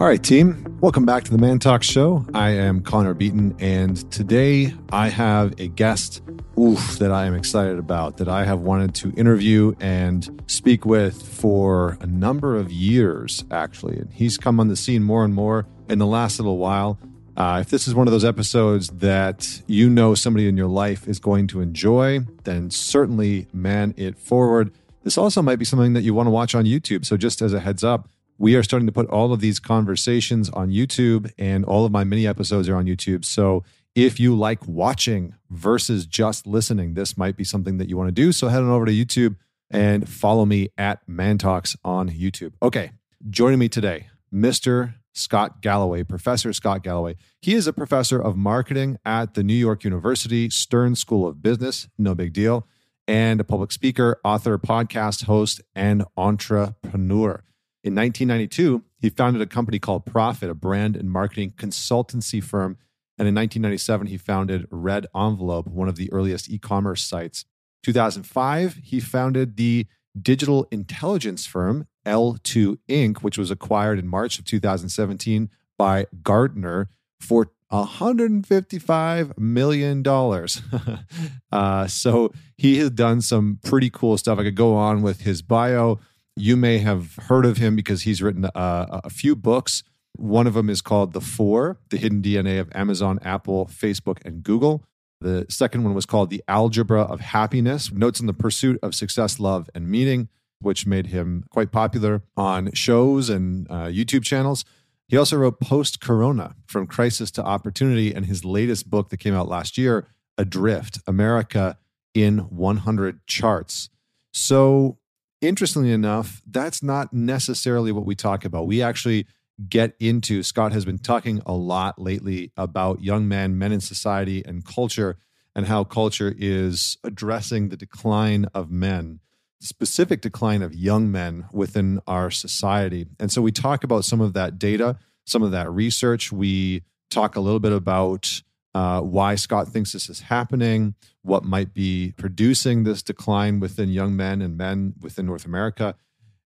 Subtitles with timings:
[0.00, 2.24] All right, team, welcome back to the Man Talk Show.
[2.32, 6.22] I am Connor Beaton, and today I have a guest
[6.56, 11.20] oof, that I am excited about, that I have wanted to interview and speak with
[11.20, 13.98] for a number of years, actually.
[13.98, 16.96] And he's come on the scene more and more in the last little while.
[17.36, 21.08] Uh, if this is one of those episodes that you know somebody in your life
[21.08, 24.72] is going to enjoy, then certainly man it forward.
[25.02, 27.04] This also might be something that you want to watch on YouTube.
[27.04, 28.08] So, just as a heads up,
[28.38, 32.04] we are starting to put all of these conversations on YouTube, and all of my
[32.04, 33.24] mini episodes are on YouTube.
[33.24, 33.64] So,
[33.94, 38.12] if you like watching versus just listening, this might be something that you want to
[38.12, 38.30] do.
[38.30, 39.36] So, head on over to YouTube
[39.70, 42.52] and follow me at ManTalks on YouTube.
[42.62, 42.92] Okay,
[43.28, 44.94] joining me today, Mr.
[45.12, 47.16] Scott Galloway, Professor Scott Galloway.
[47.40, 51.88] He is a professor of marketing at the New York University Stern School of Business,
[51.98, 52.68] no big deal,
[53.08, 57.42] and a public speaker, author, podcast host, and entrepreneur.
[57.84, 62.76] In 1992, he founded a company called Prophet, a brand and marketing consultancy firm.
[63.16, 67.44] And in 1997, he founded Red Envelope, one of the earliest e commerce sites.
[67.84, 69.86] 2005, he founded the
[70.20, 76.90] digital intelligence firm L2 Inc., which was acquired in March of 2017 by Gartner
[77.20, 80.02] for $155 million.
[81.52, 84.38] uh, so he has done some pretty cool stuff.
[84.38, 86.00] I could go on with his bio.
[86.38, 89.82] You may have heard of him because he's written uh, a few books.
[90.16, 94.42] One of them is called The Four The Hidden DNA of Amazon, Apple, Facebook, and
[94.42, 94.84] Google.
[95.20, 99.40] The second one was called The Algebra of Happiness Notes on the Pursuit of Success,
[99.40, 100.28] Love, and Meaning
[100.60, 104.64] which made him quite popular on shows and uh, YouTube channels.
[105.08, 109.34] He also wrote Post Corona From Crisis to Opportunity, and his latest book that came
[109.34, 111.78] out last year, Adrift America
[112.14, 113.88] in 100 Charts.
[114.32, 114.98] So,
[115.40, 118.66] interestingly enough, that's not necessarily what we talk about.
[118.66, 119.26] We actually
[119.68, 124.44] get into, Scott has been talking a lot lately about young men, men in society,
[124.44, 125.16] and culture,
[125.54, 129.20] and how culture is addressing the decline of men
[129.60, 133.06] specific decline of young men within our society.
[133.18, 136.30] And so we talk about some of that data, some of that research.
[136.32, 138.42] We talk a little bit about
[138.74, 144.16] uh, why Scott thinks this is happening, what might be producing this decline within young
[144.16, 145.94] men and men within North America.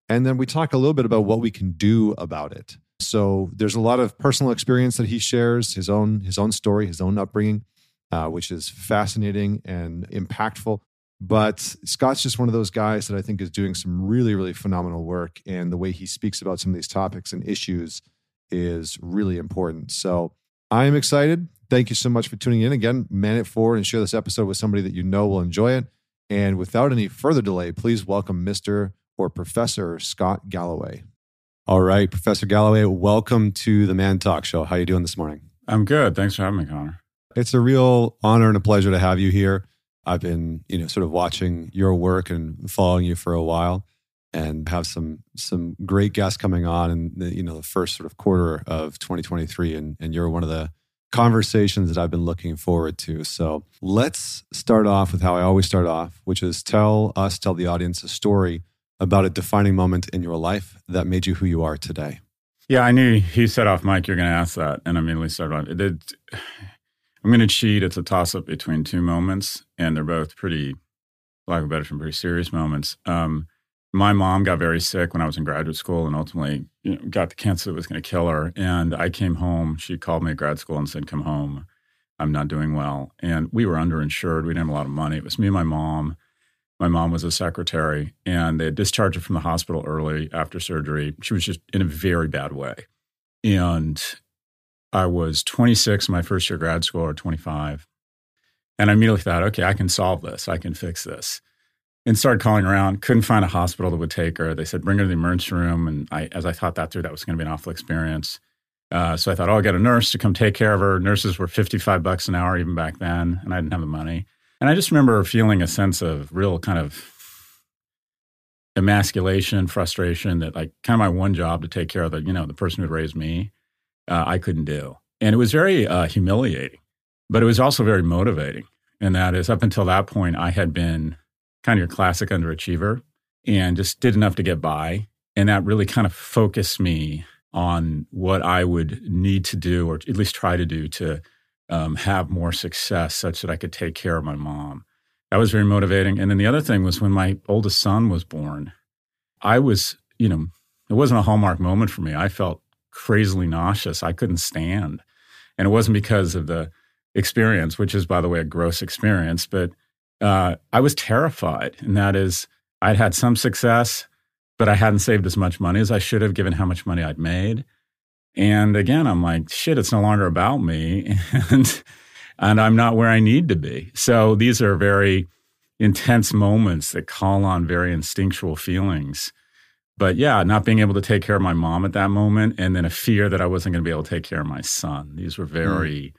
[0.09, 2.77] And then we talk a little bit about what we can do about it.
[3.01, 6.87] So there's a lot of personal experience that he shares, his own his own story,
[6.87, 7.65] his own upbringing,
[8.11, 10.81] uh, which is fascinating and impactful.
[11.21, 14.53] But Scott's just one of those guys that I think is doing some really, really
[14.53, 15.41] phenomenal work.
[15.47, 18.03] And the way he speaks about some of these topics and issues
[18.51, 19.93] is really important.
[19.93, 20.33] So
[20.71, 21.49] I am excited.
[21.73, 22.71] Thank you so much for tuning in.
[22.71, 25.73] Again, man it forward and share this episode with somebody that you know will enjoy
[25.73, 25.87] it.
[26.29, 28.93] And without any further delay, please welcome Mr.
[29.17, 31.05] or Professor Scott Galloway.
[31.67, 34.65] All right, Professor Galloway, welcome to the Man Talk Show.
[34.65, 35.49] How are you doing this morning?
[35.67, 36.15] I'm good.
[36.15, 37.01] Thanks for having me, Connor.
[37.37, 39.67] It's a real honor and a pleasure to have you here.
[40.05, 43.87] I've been, you know, sort of watching your work and following you for a while
[44.35, 48.05] and have some some great guests coming on in the, you know, the first sort
[48.05, 50.71] of quarter of 2023 and and you're one of the
[51.13, 53.23] conversations that I've been looking forward to.
[53.23, 57.55] So, let's start off with how I always start off, which is tell us tell
[57.55, 58.63] the audience a story
[58.99, 62.21] about a defining moment in your life that made you who you are today.
[62.69, 65.29] Yeah, I knew he said off mic, you're going to ask that, and I immediately
[65.29, 66.15] started on it.
[67.25, 67.83] I'm going to cheat.
[67.83, 70.75] It's a toss up between two moments, and they're both pretty,
[71.47, 72.97] lack of a better term, pretty serious moments.
[73.07, 73.49] Um,
[73.93, 77.03] my mom got very sick when I was in graduate school and ultimately you know,
[77.11, 78.53] got the cancer that was going to kill her.
[78.57, 79.77] And I came home.
[79.77, 81.67] She called me at grad school and said, Come home.
[82.19, 83.13] I'm not doing well.
[83.21, 84.43] And we were underinsured.
[84.43, 85.17] We didn't have a lot of money.
[85.17, 86.17] It was me and my mom.
[86.79, 91.15] My mom was a secretary, and they discharged her from the hospital early after surgery.
[91.23, 92.75] She was just in a very bad way.
[93.45, 94.03] And
[94.93, 97.87] I was 26 my first year grad school, or 25.
[98.79, 100.49] And I immediately thought, okay, I can solve this.
[100.49, 101.41] I can fix this.
[102.05, 103.01] And started calling around.
[103.01, 104.55] Couldn't find a hospital that would take her.
[104.55, 105.87] They said, bring her to the emergency room.
[105.87, 108.41] And I, as I thought that through, that was going to be an awful experience.
[108.91, 110.99] Uh, so I thought, oh, I'll get a nurse to come take care of her.
[110.99, 114.27] Nurses were 55 bucks an hour even back then, and I didn't have the money.
[114.61, 117.09] And I just remember feeling a sense of real kind of
[118.77, 122.33] emasculation, frustration that like kind of my one job to take care of the, you
[122.33, 123.53] know, the person who raised me
[124.09, 124.97] uh, I couldn't do.
[125.21, 126.81] And it was very uh, humiliating,
[127.31, 128.65] but it was also very motivating.
[129.01, 131.17] And that is, up until that point, I had been
[131.63, 133.03] kind of your classic underachiever
[133.47, 135.09] and just did enough to get by.
[135.35, 139.97] And that really kind of focused me on what I would need to do, or
[139.97, 141.21] at least try to do, to
[141.69, 144.85] um, have more success such that I could take care of my mom.
[145.31, 146.19] That was very motivating.
[146.19, 148.73] And then the other thing was when my oldest son was born,
[149.41, 150.47] I was, you know,
[150.91, 152.15] it wasn't a hallmark moment for me.
[152.15, 152.61] I felt
[152.91, 154.03] crazily nauseous.
[154.03, 155.03] I couldn't stand.
[155.57, 156.71] And it wasn't because of the
[157.15, 159.71] experience, which is, by the way, a gross experience, but
[160.23, 161.77] uh, I was terrified.
[161.81, 162.47] And that is,
[162.81, 164.07] I'd had some success,
[164.59, 167.03] but I hadn't saved as much money as I should have given how much money
[167.03, 167.65] I'd made.
[168.35, 171.19] And again, I'm like, shit, it's no longer about me.
[171.51, 171.83] And,
[172.39, 173.93] and I'm not where I need to be.
[173.95, 175.29] So these are very
[175.79, 179.33] intense moments that call on very instinctual feelings.
[179.99, 182.75] But yeah, not being able to take care of my mom at that moment, and
[182.75, 184.63] then a fear that I wasn't going to be able to take care of my
[184.63, 185.13] son.
[185.15, 185.53] These were hmm.
[185.53, 186.13] very mm.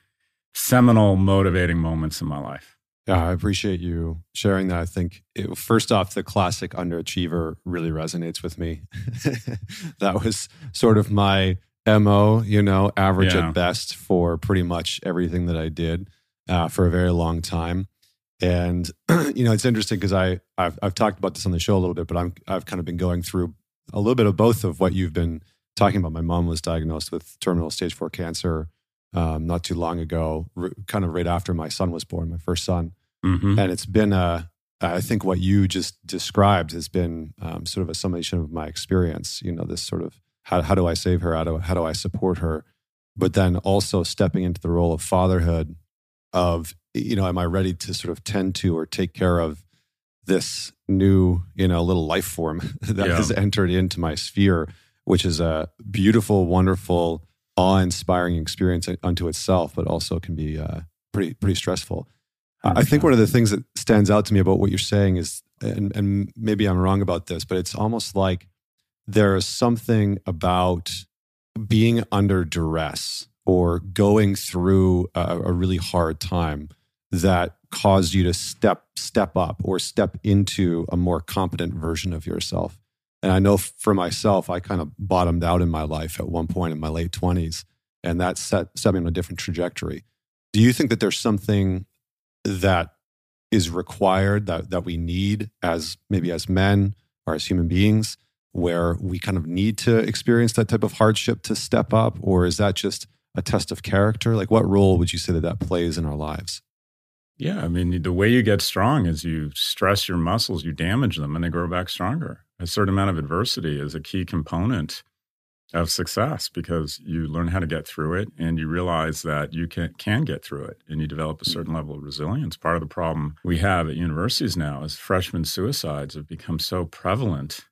[0.53, 2.72] seminal, motivating moments in my life.
[3.07, 4.79] Yeah, I appreciate you sharing that.
[4.79, 8.83] I think it, first off, the classic underachiever really resonates with me.
[9.99, 13.49] that was sort of my MO, you know, average yeah.
[13.49, 16.09] at best for pretty much everything that I did
[16.47, 17.87] uh, for a very long time.
[18.41, 18.89] And
[19.35, 21.79] you know, it's interesting because I I've, I've, talked about this on the show a
[21.79, 23.53] little bit, but I'm I've kind of been going through
[23.91, 25.41] a little bit of both of what you've been
[25.75, 26.13] talking about.
[26.13, 28.69] My mom was diagnosed with terminal stage four cancer
[29.13, 30.47] um, not too long ago,
[30.87, 32.93] kind of right after my son was born, my first son,
[33.25, 33.57] mm-hmm.
[33.59, 34.49] and it's been a
[34.81, 38.67] I think what you just described has been um, sort of a summation of my
[38.67, 39.41] experience.
[39.41, 41.35] You know, this sort of how, how do I save her?
[41.35, 42.65] How do, how do I support her?
[43.15, 45.75] But then also stepping into the role of fatherhood
[46.33, 49.63] of, you know, am I ready to sort of tend to or take care of
[50.25, 53.15] this new, you know, little life form that yeah.
[53.15, 54.67] has entered into my sphere,
[55.05, 57.23] which is a beautiful, wonderful,
[57.55, 62.07] awe-inspiring experience unto itself, but also can be uh, pretty, pretty stressful.
[62.63, 65.17] I think one of the things that stands out to me about what you're saying
[65.17, 68.47] is, and, and maybe I'm wrong about this, but it's almost like
[69.05, 70.89] there is something about
[71.67, 76.69] being under duress or going through a, a, really hard time
[77.11, 82.25] that caused you to step step up or step into a more competent version of
[82.25, 82.79] yourself
[83.23, 86.45] and i know for myself i kind of bottomed out in my life at one
[86.45, 87.65] point in my late 20s
[88.03, 90.03] and that set, set me on a different trajectory
[90.51, 91.87] do you think that there's something
[92.43, 92.91] that
[93.53, 98.17] is required that, that we need as maybe as men or as human beings
[98.51, 102.17] where we kind of need to experience that type of hardship to step up?
[102.21, 104.35] Or is that just a test of character?
[104.35, 106.61] Like, what role would you say that that plays in our lives?
[107.37, 111.17] Yeah, I mean, the way you get strong is you stress your muscles, you damage
[111.17, 112.45] them, and they grow back stronger.
[112.63, 115.03] A certain amount of adversity is a key component
[115.73, 119.67] of success because you learn how to get through it and you realize that you
[119.67, 122.55] can, can get through it and you develop a certain level of resilience.
[122.55, 126.85] Part of the problem we have at universities now is freshman suicides have become so
[126.85, 127.65] prevalent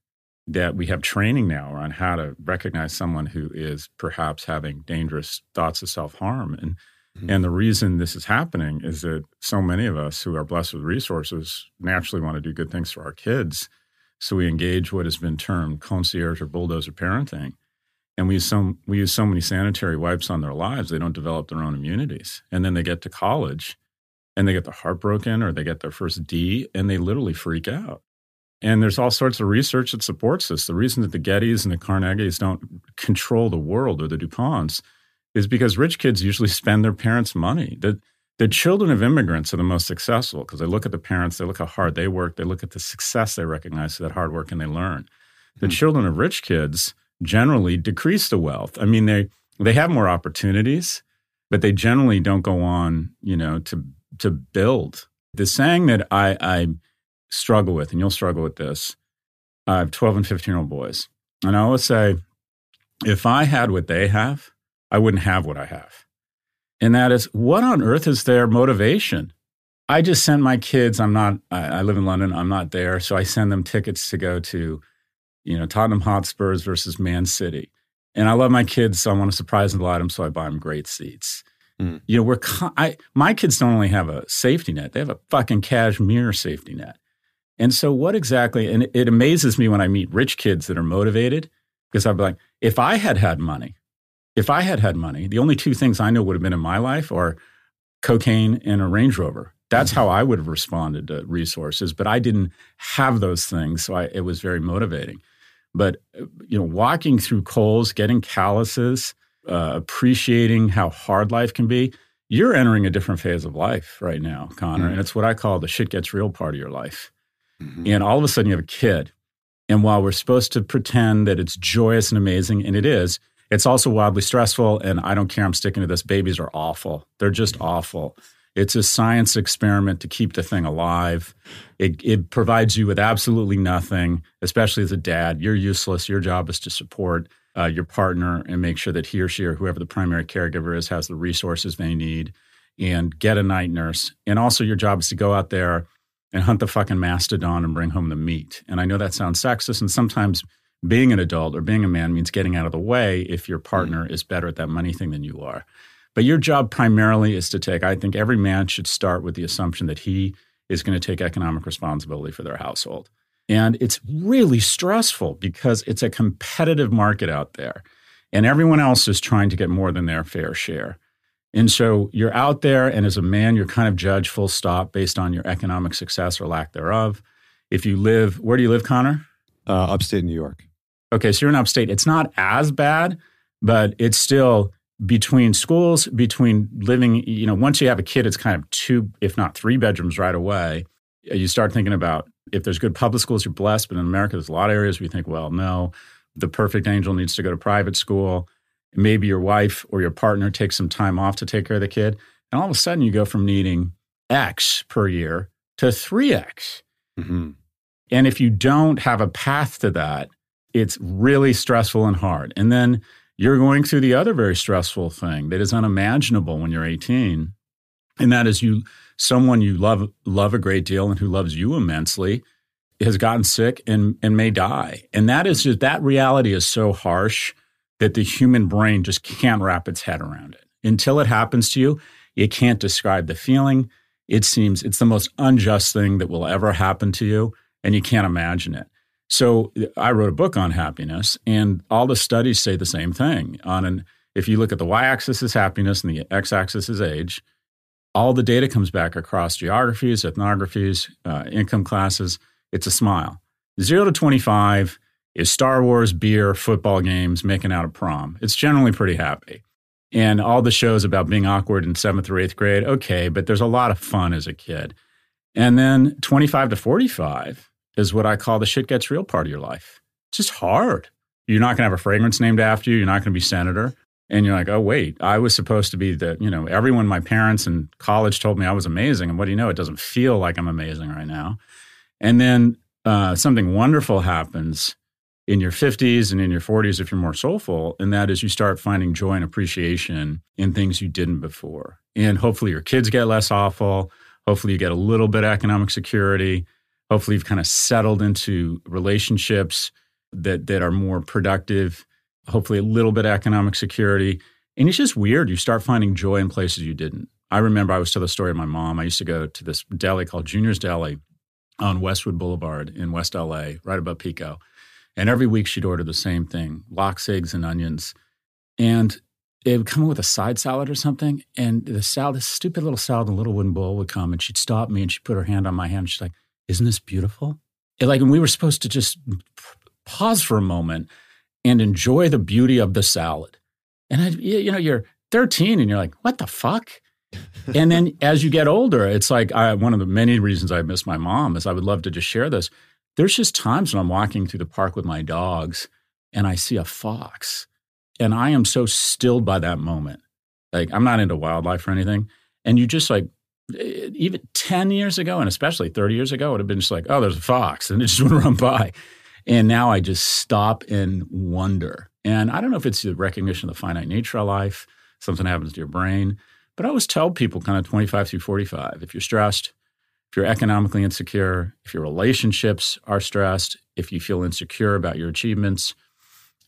[0.46, 5.42] that we have training now on how to recognize someone who is perhaps having dangerous
[5.56, 6.54] thoughts of self harm.
[6.56, 6.76] And
[7.18, 7.30] mm-hmm.
[7.30, 10.74] and the reason this is happening is that so many of us who are blessed
[10.74, 13.70] with resources naturally want to do good things for our kids.
[14.22, 17.54] So we engage what has been termed concierge or bulldozer parenting.
[18.18, 21.12] And we use so we use so many sanitary wipes on their lives, they don't
[21.12, 22.44] develop their own immunities.
[22.52, 23.80] And then they get to college
[24.38, 27.34] and they get their heart broken or they get their first D and they literally
[27.34, 28.04] freak out.
[28.62, 30.68] And there's all sorts of research that supports this.
[30.68, 34.82] The reason that the Gettys and the Carnegies don't control the world or the DuPonts
[35.34, 37.76] is because rich kids usually spend their parents' money.
[37.80, 38.00] The,
[38.42, 41.46] the children of immigrants are the most successful because they look at the parents, they
[41.46, 44.52] look how hard they work, they look at the success they recognize that hard work,
[44.52, 45.08] and they learn.
[45.60, 45.72] The hmm.
[45.72, 48.80] children of rich kids generally decrease the wealth.
[48.82, 49.30] I mean, they
[49.60, 51.04] they have more opportunities,
[51.52, 53.86] but they generally don't go on, you know, to
[54.18, 55.08] to build.
[55.36, 56.68] The saying that I I
[57.30, 58.96] struggle with, and you'll struggle with this.
[59.68, 61.10] I have 12 and 15 year old boys.
[61.46, 62.16] And I always say,
[63.06, 64.50] if I had what they have,
[64.90, 66.08] I wouldn't have what I have.
[66.82, 69.32] And that is, what on earth is their motivation?
[69.88, 73.00] I just send my kids, I'm not, I, I live in London, I'm not there.
[73.00, 74.82] So I send them tickets to go to,
[75.44, 77.72] you know, Tottenham Hotspurs versus Man City.
[78.16, 80.24] And I love my kids, so I want to surprise them a lot them, so
[80.24, 81.44] I buy them great seats.
[81.80, 82.02] Mm.
[82.08, 82.40] You know, we're,
[82.78, 86.74] I, my kids don't only have a safety net, they have a fucking cashmere safety
[86.74, 86.98] net.
[87.58, 90.84] And so, what exactly, and it amazes me when I meet rich kids that are
[90.84, 91.50] motivated
[91.92, 93.76] because I'm like, if I had had money,
[94.36, 96.60] if I had had money, the only two things I know would have been in
[96.60, 97.38] my life are
[98.02, 99.54] cocaine and a Range Rover.
[99.70, 103.94] That's how I would have responded to resources, but I didn't have those things, so
[103.94, 105.22] I, it was very motivating.
[105.74, 106.02] But
[106.48, 109.16] you know, walking through coals, getting calluses,
[109.48, 111.94] uh, appreciating how hard life can be,
[112.28, 114.92] you're entering a different phase of life right now, Connor, mm-hmm.
[114.92, 117.12] and it's what I call the shit gets real part of your life.
[117.62, 117.88] Mm-hmm.
[117.88, 119.12] And all of a sudden you have a kid.
[119.70, 123.20] And while we're supposed to pretend that it's joyous and amazing, and it is,
[123.52, 124.80] it's also wildly stressful.
[124.80, 126.02] And I don't care, I'm sticking to this.
[126.02, 127.06] Babies are awful.
[127.20, 128.18] They're just awful.
[128.56, 131.36] It's a science experiment to keep the thing alive.
[131.80, 135.42] It, it provides you with absolutely nothing, especially as a dad.
[135.42, 136.10] You're useless.
[136.10, 139.46] Your job is to support uh, your partner and make sure that he or she
[139.46, 142.34] or whoever the primary caregiver is has the resources they need
[142.80, 144.14] and get a night nurse.
[144.26, 145.86] And also, your job is to go out there
[146.34, 148.64] and hunt the fucking mastodon and bring home the meat.
[148.68, 150.44] And I know that sounds sexist, and sometimes
[150.86, 153.60] being an adult or being a man means getting out of the way if your
[153.60, 154.12] partner mm.
[154.12, 155.66] is better at that money thing than you are.
[156.14, 159.44] But your job primarily is to take, I think every man should start with the
[159.44, 160.36] assumption that he
[160.70, 163.10] is going to take economic responsibility for their household.
[163.48, 167.84] And it's really stressful because it's a competitive market out there.
[168.34, 170.98] And everyone else is trying to get more than their fair share.
[171.54, 174.94] And so you're out there, and as a man, you're kind of judged full stop
[174.94, 177.22] based on your economic success or lack thereof.
[177.70, 179.26] If you live, where do you live, Connor?
[179.68, 180.64] Uh, upstate New York.
[181.14, 181.90] Okay, so you're in upstate.
[181.90, 183.18] It's not as bad,
[183.62, 184.72] but it's still
[185.06, 189.10] between schools, between living, you know, once you have a kid, it's kind of two,
[189.20, 190.86] if not three bedrooms right away.
[191.24, 193.90] You start thinking about if there's good public schools, you're blessed.
[193.90, 195.92] But in America, there's a lot of areas where you think, well, no,
[196.36, 198.48] the perfect angel needs to go to private school.
[198.94, 201.88] Maybe your wife or your partner takes some time off to take care of the
[201.88, 202.18] kid.
[202.52, 203.94] And all of a sudden, you go from needing
[204.30, 206.82] X per year to 3X.
[207.20, 207.52] Mm-hmm.
[208.12, 210.30] And if you don't have a path to that,
[210.74, 212.54] it's really stressful and hard.
[212.56, 213.02] And then
[213.38, 217.54] you're going through the other very stressful thing that is unimaginable when you're 18.
[218.20, 218.84] And that is you
[219.18, 222.44] someone you love love a great deal and who loves you immensely
[223.00, 225.04] has gotten sick and and may die.
[225.14, 227.54] And that is just that reality is so harsh
[228.00, 230.66] that the human brain just can't wrap its head around it.
[230.88, 232.00] Until it happens to you,
[232.36, 233.90] it can't describe the feeling.
[234.28, 238.02] It seems it's the most unjust thing that will ever happen to you and you
[238.02, 238.88] can't imagine it.
[239.32, 243.60] So I wrote a book on happiness, and all the studies say the same thing.
[243.64, 247.42] On an if you look at the y-axis is happiness and the x-axis is age,
[248.14, 252.40] all the data comes back across geographies, ethnographies, uh, income classes.
[252.74, 253.42] It's a smile.
[253.80, 255.00] Zero to twenty-five
[255.34, 258.38] is Star Wars, beer, football games, making out at prom.
[258.42, 259.64] It's generally pretty happy.
[260.12, 263.62] And all the shows about being awkward in seventh or eighth grade, okay, but there's
[263.62, 264.94] a lot of fun as a kid.
[265.56, 269.52] And then 25 to 45 is what I call the shit gets real part of
[269.52, 270.02] your life.
[270.30, 271.10] It's just hard.
[271.48, 272.98] You're not going to have a fragrance named after you.
[272.98, 273.94] You're not going to be senator.
[274.30, 277.20] And you're like, oh, wait, I was supposed to be the, you know, everyone, my
[277.20, 279.30] parents and college told me I was amazing.
[279.30, 279.68] And what do you know?
[279.68, 281.58] It doesn't feel like I'm amazing right now.
[282.22, 284.96] And then uh, something wonderful happens
[285.48, 287.98] in your 50s and in your 40s if you're more soulful.
[288.00, 292.00] And that is you start finding joy and appreciation in things you didn't before.
[292.16, 294.12] And hopefully your kids get less awful.
[294.48, 296.66] Hopefully you get a little bit of economic security
[297.12, 299.92] hopefully you've kind of settled into relationships
[300.32, 302.06] that that are more productive
[302.48, 304.42] hopefully a little bit of economic security.
[304.78, 307.28] And it's just weird you start finding joy in places you didn't.
[307.52, 309.00] I remember i was telling the story of my mom.
[309.00, 311.20] I used to go to this deli called junior's deli
[311.80, 314.58] on westwood boulevard in west la right above pico.
[315.18, 318.14] And every week she'd order the same thing lox eggs and onions.
[318.80, 319.20] And
[319.66, 322.98] it would come with a side salad or something and the salad this stupid little
[322.98, 325.36] salad in a little wooden bowl would come and she'd stop me and she'd put
[325.36, 326.32] her hand on my hand and she's like
[326.72, 327.60] isn't this beautiful?
[328.00, 329.20] It, like, and we were supposed to just
[330.06, 331.10] pause for a moment
[331.64, 333.58] and enjoy the beauty of the salad.
[334.10, 336.90] And I, you know, you're 13 and you're like, what the fuck?
[337.76, 340.82] and then as you get older, it's like I, one of the many reasons I
[340.82, 342.70] miss my mom is I would love to just share this.
[343.18, 345.88] There's just times when I'm walking through the park with my dogs
[346.34, 347.68] and I see a fox,
[348.20, 350.22] and I am so stilled by that moment.
[350.72, 352.30] Like I'm not into wildlife or anything,
[352.64, 353.28] and you just like
[353.76, 356.92] Uh, even 10 years ago and especially 30 years ago, it would have been just
[356.92, 358.92] like, oh, there's a fox, and it just would run by.
[359.48, 362.10] And now I just stop and wonder.
[362.24, 364.86] And I don't know if it's the recognition of the finite nature of life,
[365.20, 366.38] something happens to your brain,
[366.76, 369.74] but I always tell people kind of 25 through 45 if you're stressed,
[370.30, 375.30] if you're economically insecure, if your relationships are stressed, if you feel insecure about your
[375.30, 375.96] achievements,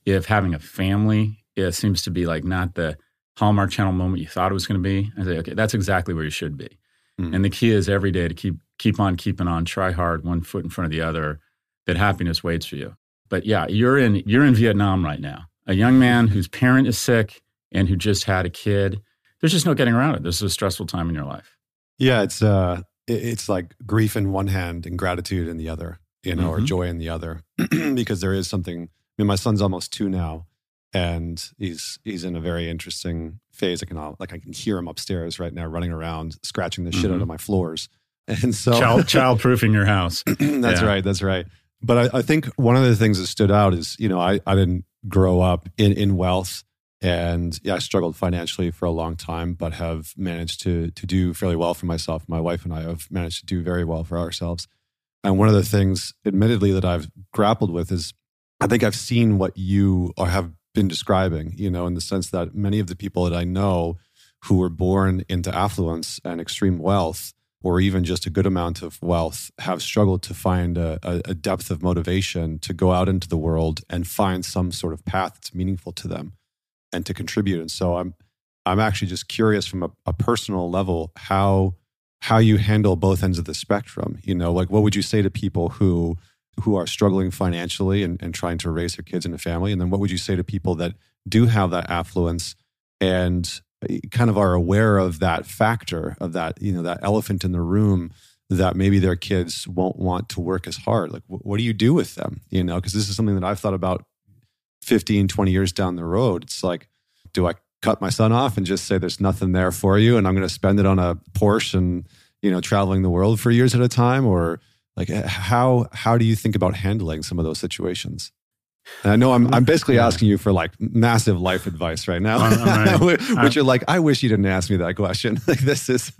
[0.05, 2.98] if having a family it seems to be like not the
[3.38, 6.13] Hallmark Channel moment you thought it was going to be, I say, okay, that's exactly
[6.13, 6.77] where you should be.
[7.20, 7.36] Mm.
[7.36, 10.41] And the key is every day to keep keep on keeping on, try hard, one
[10.41, 11.39] foot in front of the other,
[11.86, 12.96] that happiness waits for you.
[13.29, 15.46] But yeah, you're in you're in Vietnam right now.
[15.67, 17.41] A young man whose parent is sick
[17.72, 19.01] and who just had a kid.
[19.39, 20.24] There's just no getting around it.
[20.24, 21.58] This is a stressful time in your life.
[21.98, 26.36] Yeah, it's uh it's like grief in one hand and gratitude in the other, you
[26.36, 26.63] know, mm-hmm.
[26.63, 27.41] or joy in the other.
[27.93, 30.48] because there is something I mean, my son's almost two now
[30.93, 33.81] and he's he's in a very interesting phase.
[33.81, 37.01] I can like I can hear him upstairs right now, running around, scratching the mm-hmm.
[37.01, 37.29] shit out of mm-hmm.
[37.29, 37.89] my floors.
[38.25, 40.23] And so, child, child proofing your house.
[40.25, 40.85] that's yeah.
[40.85, 41.03] right.
[41.03, 41.45] That's right.
[41.81, 44.39] But I, I, think one of the things that stood out is, you know, I,
[44.47, 46.63] I didn't grow up in, in wealth
[47.01, 51.33] And yeah, I struggled financially for a long time, but have managed to to do
[51.33, 52.23] fairly well for myself.
[52.29, 54.69] My wife and I have managed to do very well for ourselves.
[55.25, 58.13] And one of the things, admittedly, that I've grappled with is
[58.62, 62.56] I think I've seen what you have been describing, you know, in the sense that
[62.56, 63.98] many of the people that I know
[64.46, 69.01] who were born into affluence and extreme wealth, or even just a good amount of
[69.01, 73.38] wealth, have struggled to find a, a depth of motivation to go out into the
[73.38, 76.34] world and find some sort of path that's meaningful to them
[76.92, 77.62] and to contribute.
[77.62, 78.15] And so I'm
[78.65, 81.75] I'm actually just curious from a, a personal level how
[82.22, 84.18] how you handle both ends of the spectrum.
[84.24, 86.18] You know, like what would you say to people who
[86.62, 89.72] who are struggling financially and, and trying to raise their kids in a family?
[89.72, 90.93] And then what would you say to people that
[91.27, 92.55] do have that affluence
[93.01, 97.43] and eh, kind of are aware of that factor of that, you know, that elephant
[97.43, 98.12] in the room
[98.50, 101.12] that maybe their kids won't want to work as hard?
[101.12, 102.41] Like, what, what do you do with them?
[102.50, 104.05] You know, because this is something that I've thought about
[104.83, 106.43] 15, 20 years down the road.
[106.43, 106.89] It's like,
[107.33, 110.25] do I cut my son off and just say there's nothing there for you and
[110.25, 112.07] I'm going to spend it on a Porsche and
[112.41, 114.62] you know traveling the world for years at a time or
[114.95, 118.31] like how how do you think about handling some of those situations?
[119.03, 120.07] And I know I'm I'm basically yeah.
[120.07, 124.29] asking you for like massive life advice right now, which you're like I wish you
[124.29, 125.39] didn't ask me that question.
[125.47, 126.12] like this is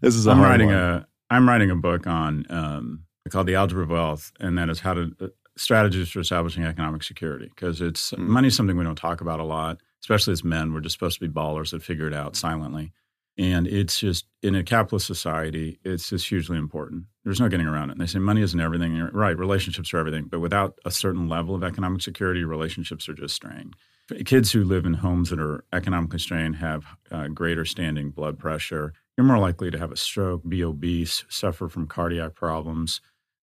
[0.00, 0.76] this is I'm writing one.
[0.76, 4.80] a I'm writing a book on um, called The Algebra of Wealth, and that is
[4.80, 8.18] how to uh, strategies for establishing economic security because it's mm.
[8.18, 10.72] money is something we don't talk about a lot especially as men.
[10.72, 12.92] We're just supposed to be ballers that figure it out silently.
[13.38, 17.04] And it's just in a capitalist society, it's just hugely important.
[17.24, 17.92] There's no getting around it.
[17.92, 18.94] And they say money isn't everything.
[18.94, 20.24] You're right, relationships are everything.
[20.24, 23.74] But without a certain level of economic security, relationships are just strained.
[24.24, 28.94] Kids who live in homes that are economically strained have uh, greater standing blood pressure.
[29.16, 33.00] You're more likely to have a stroke, be obese, suffer from cardiac problems,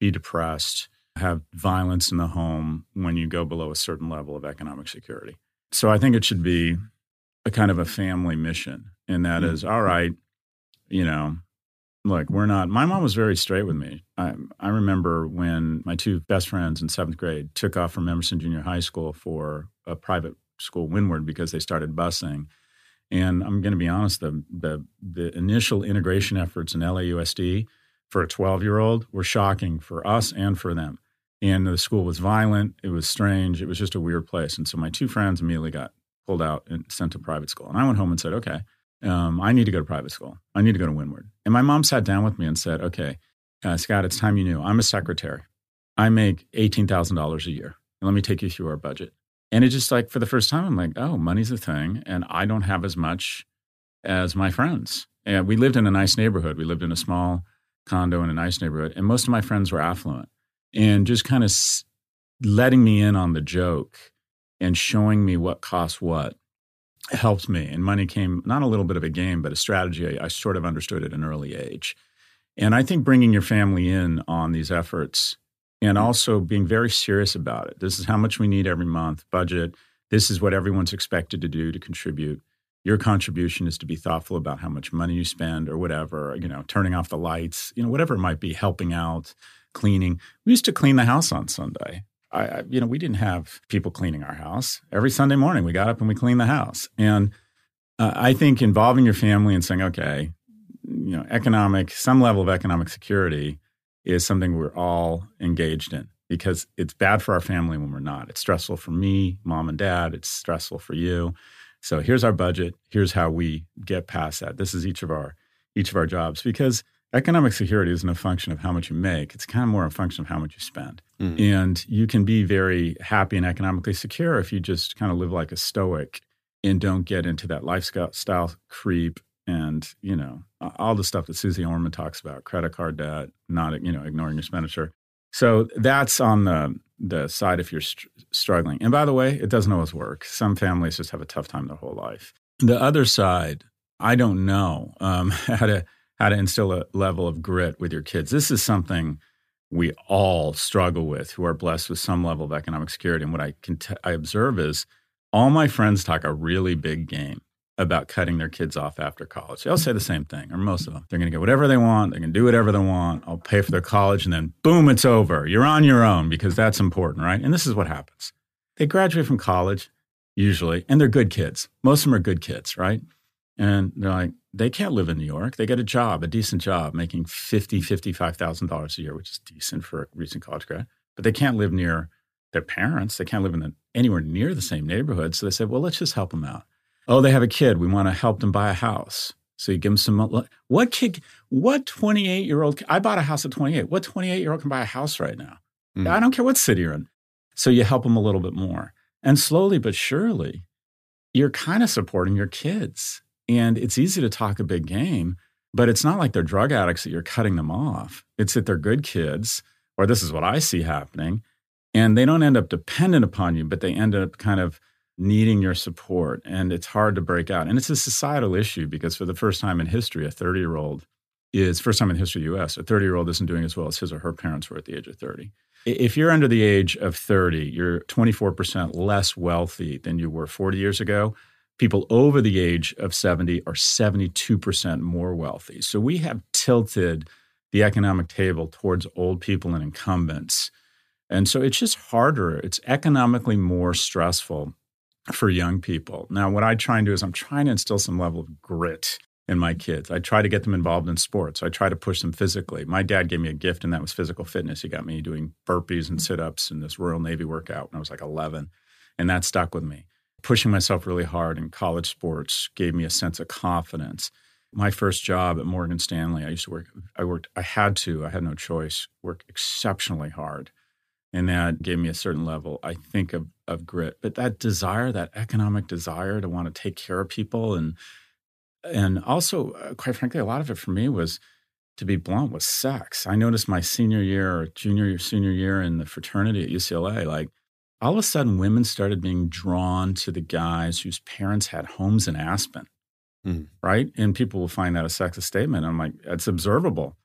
[0.01, 4.45] be depressed, have violence in the home when you go below a certain level of
[4.45, 5.37] economic security.
[5.73, 6.77] So I think it should be
[7.45, 8.91] a kind of a family mission.
[9.09, 9.55] And that mm-hmm.
[9.55, 10.13] is, all right,
[10.89, 11.37] you know,
[12.05, 14.05] look, we're not, my mom was very straight with me.
[14.17, 18.41] I, I remember when my two best friends in seventh grade took off from Emerson
[18.41, 22.47] Junior High School for a private school, Windward, because they started busing.
[23.11, 27.67] And I'm going to be honest, the, the, the initial integration efforts in LAUSD
[28.09, 30.99] for a 12 year old were shocking for us and for them
[31.43, 32.75] and the school was violent.
[32.83, 33.61] It was strange.
[33.61, 34.57] It was just a weird place.
[34.57, 35.93] And so my two friends immediately got
[36.27, 37.69] pulled out and sent to private school.
[37.69, 38.61] And I went home and said, okay,
[39.03, 40.39] um, I need to go to private school.
[40.55, 41.29] I need to go to Windward.
[41.45, 43.19] And my mom sat down with me and said, okay,
[43.65, 44.63] uh, Scott, it's time you knew.
[44.63, 45.43] I'm a secretary.
[45.97, 47.77] I make $18,000 a year.
[48.01, 49.13] And let me take you through our budget.
[49.53, 52.03] And it just like, for the first time, I'm like, oh, money's a thing.
[52.07, 53.47] And I don't have as much
[54.05, 55.07] as my friends.
[55.25, 56.57] And we lived in a nice neighborhood.
[56.57, 57.45] We lived in a small
[57.87, 58.93] condo in a nice neighborhood.
[58.97, 60.29] And most of my friends were affluent
[60.75, 61.53] and just kind of
[62.43, 63.99] letting me in on the joke
[64.61, 66.37] and showing me what costs what
[67.11, 67.67] helped me.
[67.67, 70.19] And money came not a little bit of a game, but a strategy.
[70.19, 71.97] I, I sort of understood at an early age.
[72.57, 75.37] And I think bringing your family in on these efforts
[75.83, 77.81] and also being very serious about it.
[77.81, 79.75] This is how much we need every month, budget.
[80.11, 82.41] This is what everyone's expected to do to contribute.
[82.85, 86.49] Your contribution is to be thoughtful about how much money you spend or whatever, you
[86.49, 89.35] know, turning off the lights, you know, whatever it might be, helping out,
[89.75, 90.21] cleaning.
[90.45, 92.05] We used to clean the house on Sunday.
[92.37, 94.81] I, you know, we didn't have people cleaning our house.
[94.93, 96.89] Every Sunday morning, we got up and we cleaned the house.
[96.99, 97.33] And
[97.99, 100.31] uh, I think involving your family and saying, okay,
[100.85, 103.59] you know, economic, some level of economic security
[104.05, 108.29] is something we're all engaged in because it's bad for our family when we're not.
[108.29, 110.15] It's stressful for me, mom and dad.
[110.15, 111.35] It's stressful for you.
[111.81, 112.75] So here's our budget.
[112.91, 114.57] Here's how we get past that.
[114.57, 115.35] This is each of our
[115.75, 116.83] each of our jobs because
[117.17, 119.35] economic security isn't a function of how much you make.
[119.35, 121.03] It's kind of more a function of how much you spend.
[121.21, 121.41] Mm.
[121.41, 125.33] And you can be very happy and economically secure if you just kind of live
[125.33, 126.21] like a stoic
[126.63, 130.43] and don't get into that lifestyle creep and, you know,
[130.77, 134.35] all the stuff that Suze Orman talks about, credit card debt, not, you know, ignoring
[134.35, 134.93] your expenditure.
[135.33, 138.79] So that's on the the side if you're str- struggling.
[138.81, 140.25] And by the way, it doesn't always work.
[140.25, 142.33] Some families just have a tough time their whole life.
[142.59, 143.65] The other side,
[144.01, 145.85] I don't know um, how to
[146.17, 148.31] how to instill a level of grit with your kids.
[148.31, 149.19] This is something
[149.71, 153.23] we all struggle with who are blessed with some level of economic security.
[153.23, 154.87] And what I can t- I observe is
[155.33, 157.41] all my friends talk a really big game
[157.79, 159.65] about cutting their kids off after college.
[159.65, 161.05] They'll say the same thing, or most of them.
[161.09, 162.15] They're going to get whatever they want.
[162.15, 163.25] They can do whatever they want.
[163.27, 165.47] I'll pay for their college, and then boom, it's over.
[165.47, 167.41] You're on your own because that's important, right?
[167.41, 168.33] And this is what happens.
[168.77, 169.91] They graduate from college,
[170.35, 171.69] usually, and they're good kids.
[171.83, 173.03] Most of them are good kids, right?
[173.59, 175.57] And they're like, they can't live in New York.
[175.57, 179.31] They get a job, a decent job, making fifty, fifty-five thousand dollars a year, which
[179.31, 180.87] is decent for a recent college grad.
[181.15, 182.11] But they can't live near
[182.53, 183.17] their parents.
[183.17, 185.35] They can't live in the, anywhere near the same neighborhood.
[185.35, 186.65] So they said, well, let's just help them out.
[187.09, 187.79] Oh, they have a kid.
[187.79, 189.33] We want to help them buy a house.
[189.57, 190.47] So you give them some.
[190.69, 191.23] What kid?
[191.49, 192.83] What 28 year old?
[192.89, 193.89] I bought a house at 28.
[193.89, 195.59] What 28 year old can buy a house right now?
[195.97, 196.09] Mm.
[196.09, 197.09] I don't care what city you're in.
[197.55, 198.93] So you help them a little bit more.
[199.23, 200.65] And slowly but surely,
[201.33, 203.23] you're kind of supporting your kids.
[203.49, 205.37] And it's easy to talk a big game,
[205.73, 208.25] but it's not like they're drug addicts that you're cutting them off.
[208.39, 209.63] It's that they're good kids,
[209.97, 211.43] or this is what I see happening.
[211.95, 214.81] And they don't end up dependent upon you, but they end up kind of
[215.19, 216.43] needing your support.
[216.45, 217.69] And it's hard to break out.
[217.69, 220.77] And it's a societal issue because for the first time in history, a 30 year
[220.77, 221.07] old
[221.53, 223.77] is, first time in history of the US, a 30 year old isn't doing as
[223.77, 225.51] well as his or her parents were at the age of 30.
[225.87, 230.79] If you're under the age of 30, you're 24% less wealthy than you were 40
[230.79, 231.35] years ago.
[231.79, 235.83] People over the age of 70 are 72% more wealthy.
[235.83, 237.29] So we have tilted
[237.73, 240.71] the economic table towards old people and incumbents.
[241.29, 242.59] And so it's just harder.
[242.59, 244.75] It's economically more stressful
[245.33, 246.27] for young people.
[246.31, 249.19] Now, what I try and do is I'm trying to instill some level of grit
[249.49, 250.11] in my kids.
[250.11, 251.63] I try to get them involved in sports.
[251.63, 252.85] I try to push them physically.
[252.85, 254.83] My dad gave me a gift, and that was physical fitness.
[254.83, 258.01] He got me doing burpees and sit ups in this Royal Navy workout when I
[258.01, 258.71] was like 11.
[259.19, 260.07] And that stuck with me.
[260.47, 264.31] Pushing myself really hard in college sports gave me a sense of confidence.
[264.73, 268.25] My first job at Morgan Stanley, I used to work, I worked, I had to,
[268.25, 270.71] I had no choice, work exceptionally hard.
[271.33, 274.19] And that gave me a certain level, I think, of, of grit.
[274.23, 277.97] But that desire, that economic desire to want to take care of people and
[278.85, 281.41] and also, uh, quite frankly, a lot of it for me was,
[281.97, 283.27] to be blunt, was sex.
[283.27, 287.27] I noticed my senior year or junior year, senior year in the fraternity at UCLA,
[287.27, 287.49] like
[288.01, 292.29] all of a sudden women started being drawn to the guys whose parents had homes
[292.29, 292.87] in Aspen,
[293.47, 293.69] mm.
[293.83, 294.11] right?
[294.17, 295.87] And people will find that a sexist statement.
[295.87, 297.17] I'm like, it's observable.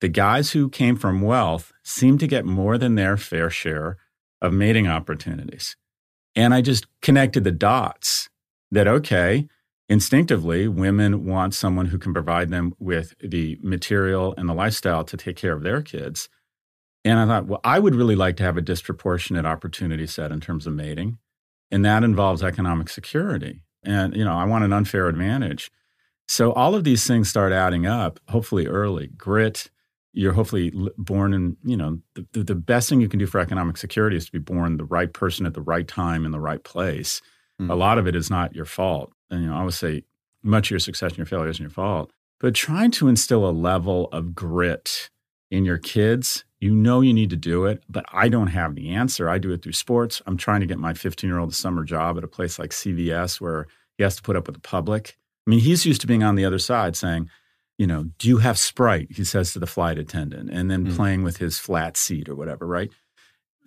[0.00, 3.98] The guys who came from wealth seem to get more than their fair share
[4.40, 5.76] of mating opportunities.
[6.34, 8.28] And I just connected the dots
[8.70, 9.46] that, okay,
[9.88, 15.16] instinctively, women want someone who can provide them with the material and the lifestyle to
[15.16, 16.28] take care of their kids.
[17.04, 20.40] And I thought, well, I would really like to have a disproportionate opportunity set in
[20.40, 21.18] terms of mating.
[21.70, 23.62] And that involves economic security.
[23.82, 25.70] And, you know, I want an unfair advantage.
[26.26, 29.08] So all of these things start adding up, hopefully early.
[29.08, 29.70] Grit,
[30.12, 31.98] you're hopefully born in, you know,
[32.32, 34.84] the, the best thing you can do for economic security is to be born the
[34.84, 37.20] right person at the right time in the right place.
[37.60, 37.70] Mm.
[37.70, 40.04] A lot of it is not your fault and, you know, I always say
[40.42, 42.12] much of your success and your failure isn't your fault.
[42.38, 45.10] But trying to instill a level of grit
[45.50, 48.94] in your kids, you know you need to do it, but I don't have the
[48.94, 49.28] answer.
[49.28, 50.22] I do it through sports.
[50.26, 52.70] I'm trying to get my 15 year old a summer job at a place like
[52.70, 53.66] CVS where
[53.98, 55.18] he has to put up with the public.
[55.46, 57.28] I mean, he's used to being on the other side saying,
[57.76, 59.08] you know, do you have Sprite?
[59.10, 60.96] He says to the flight attendant, and then mm.
[60.96, 62.90] playing with his flat seat or whatever, right?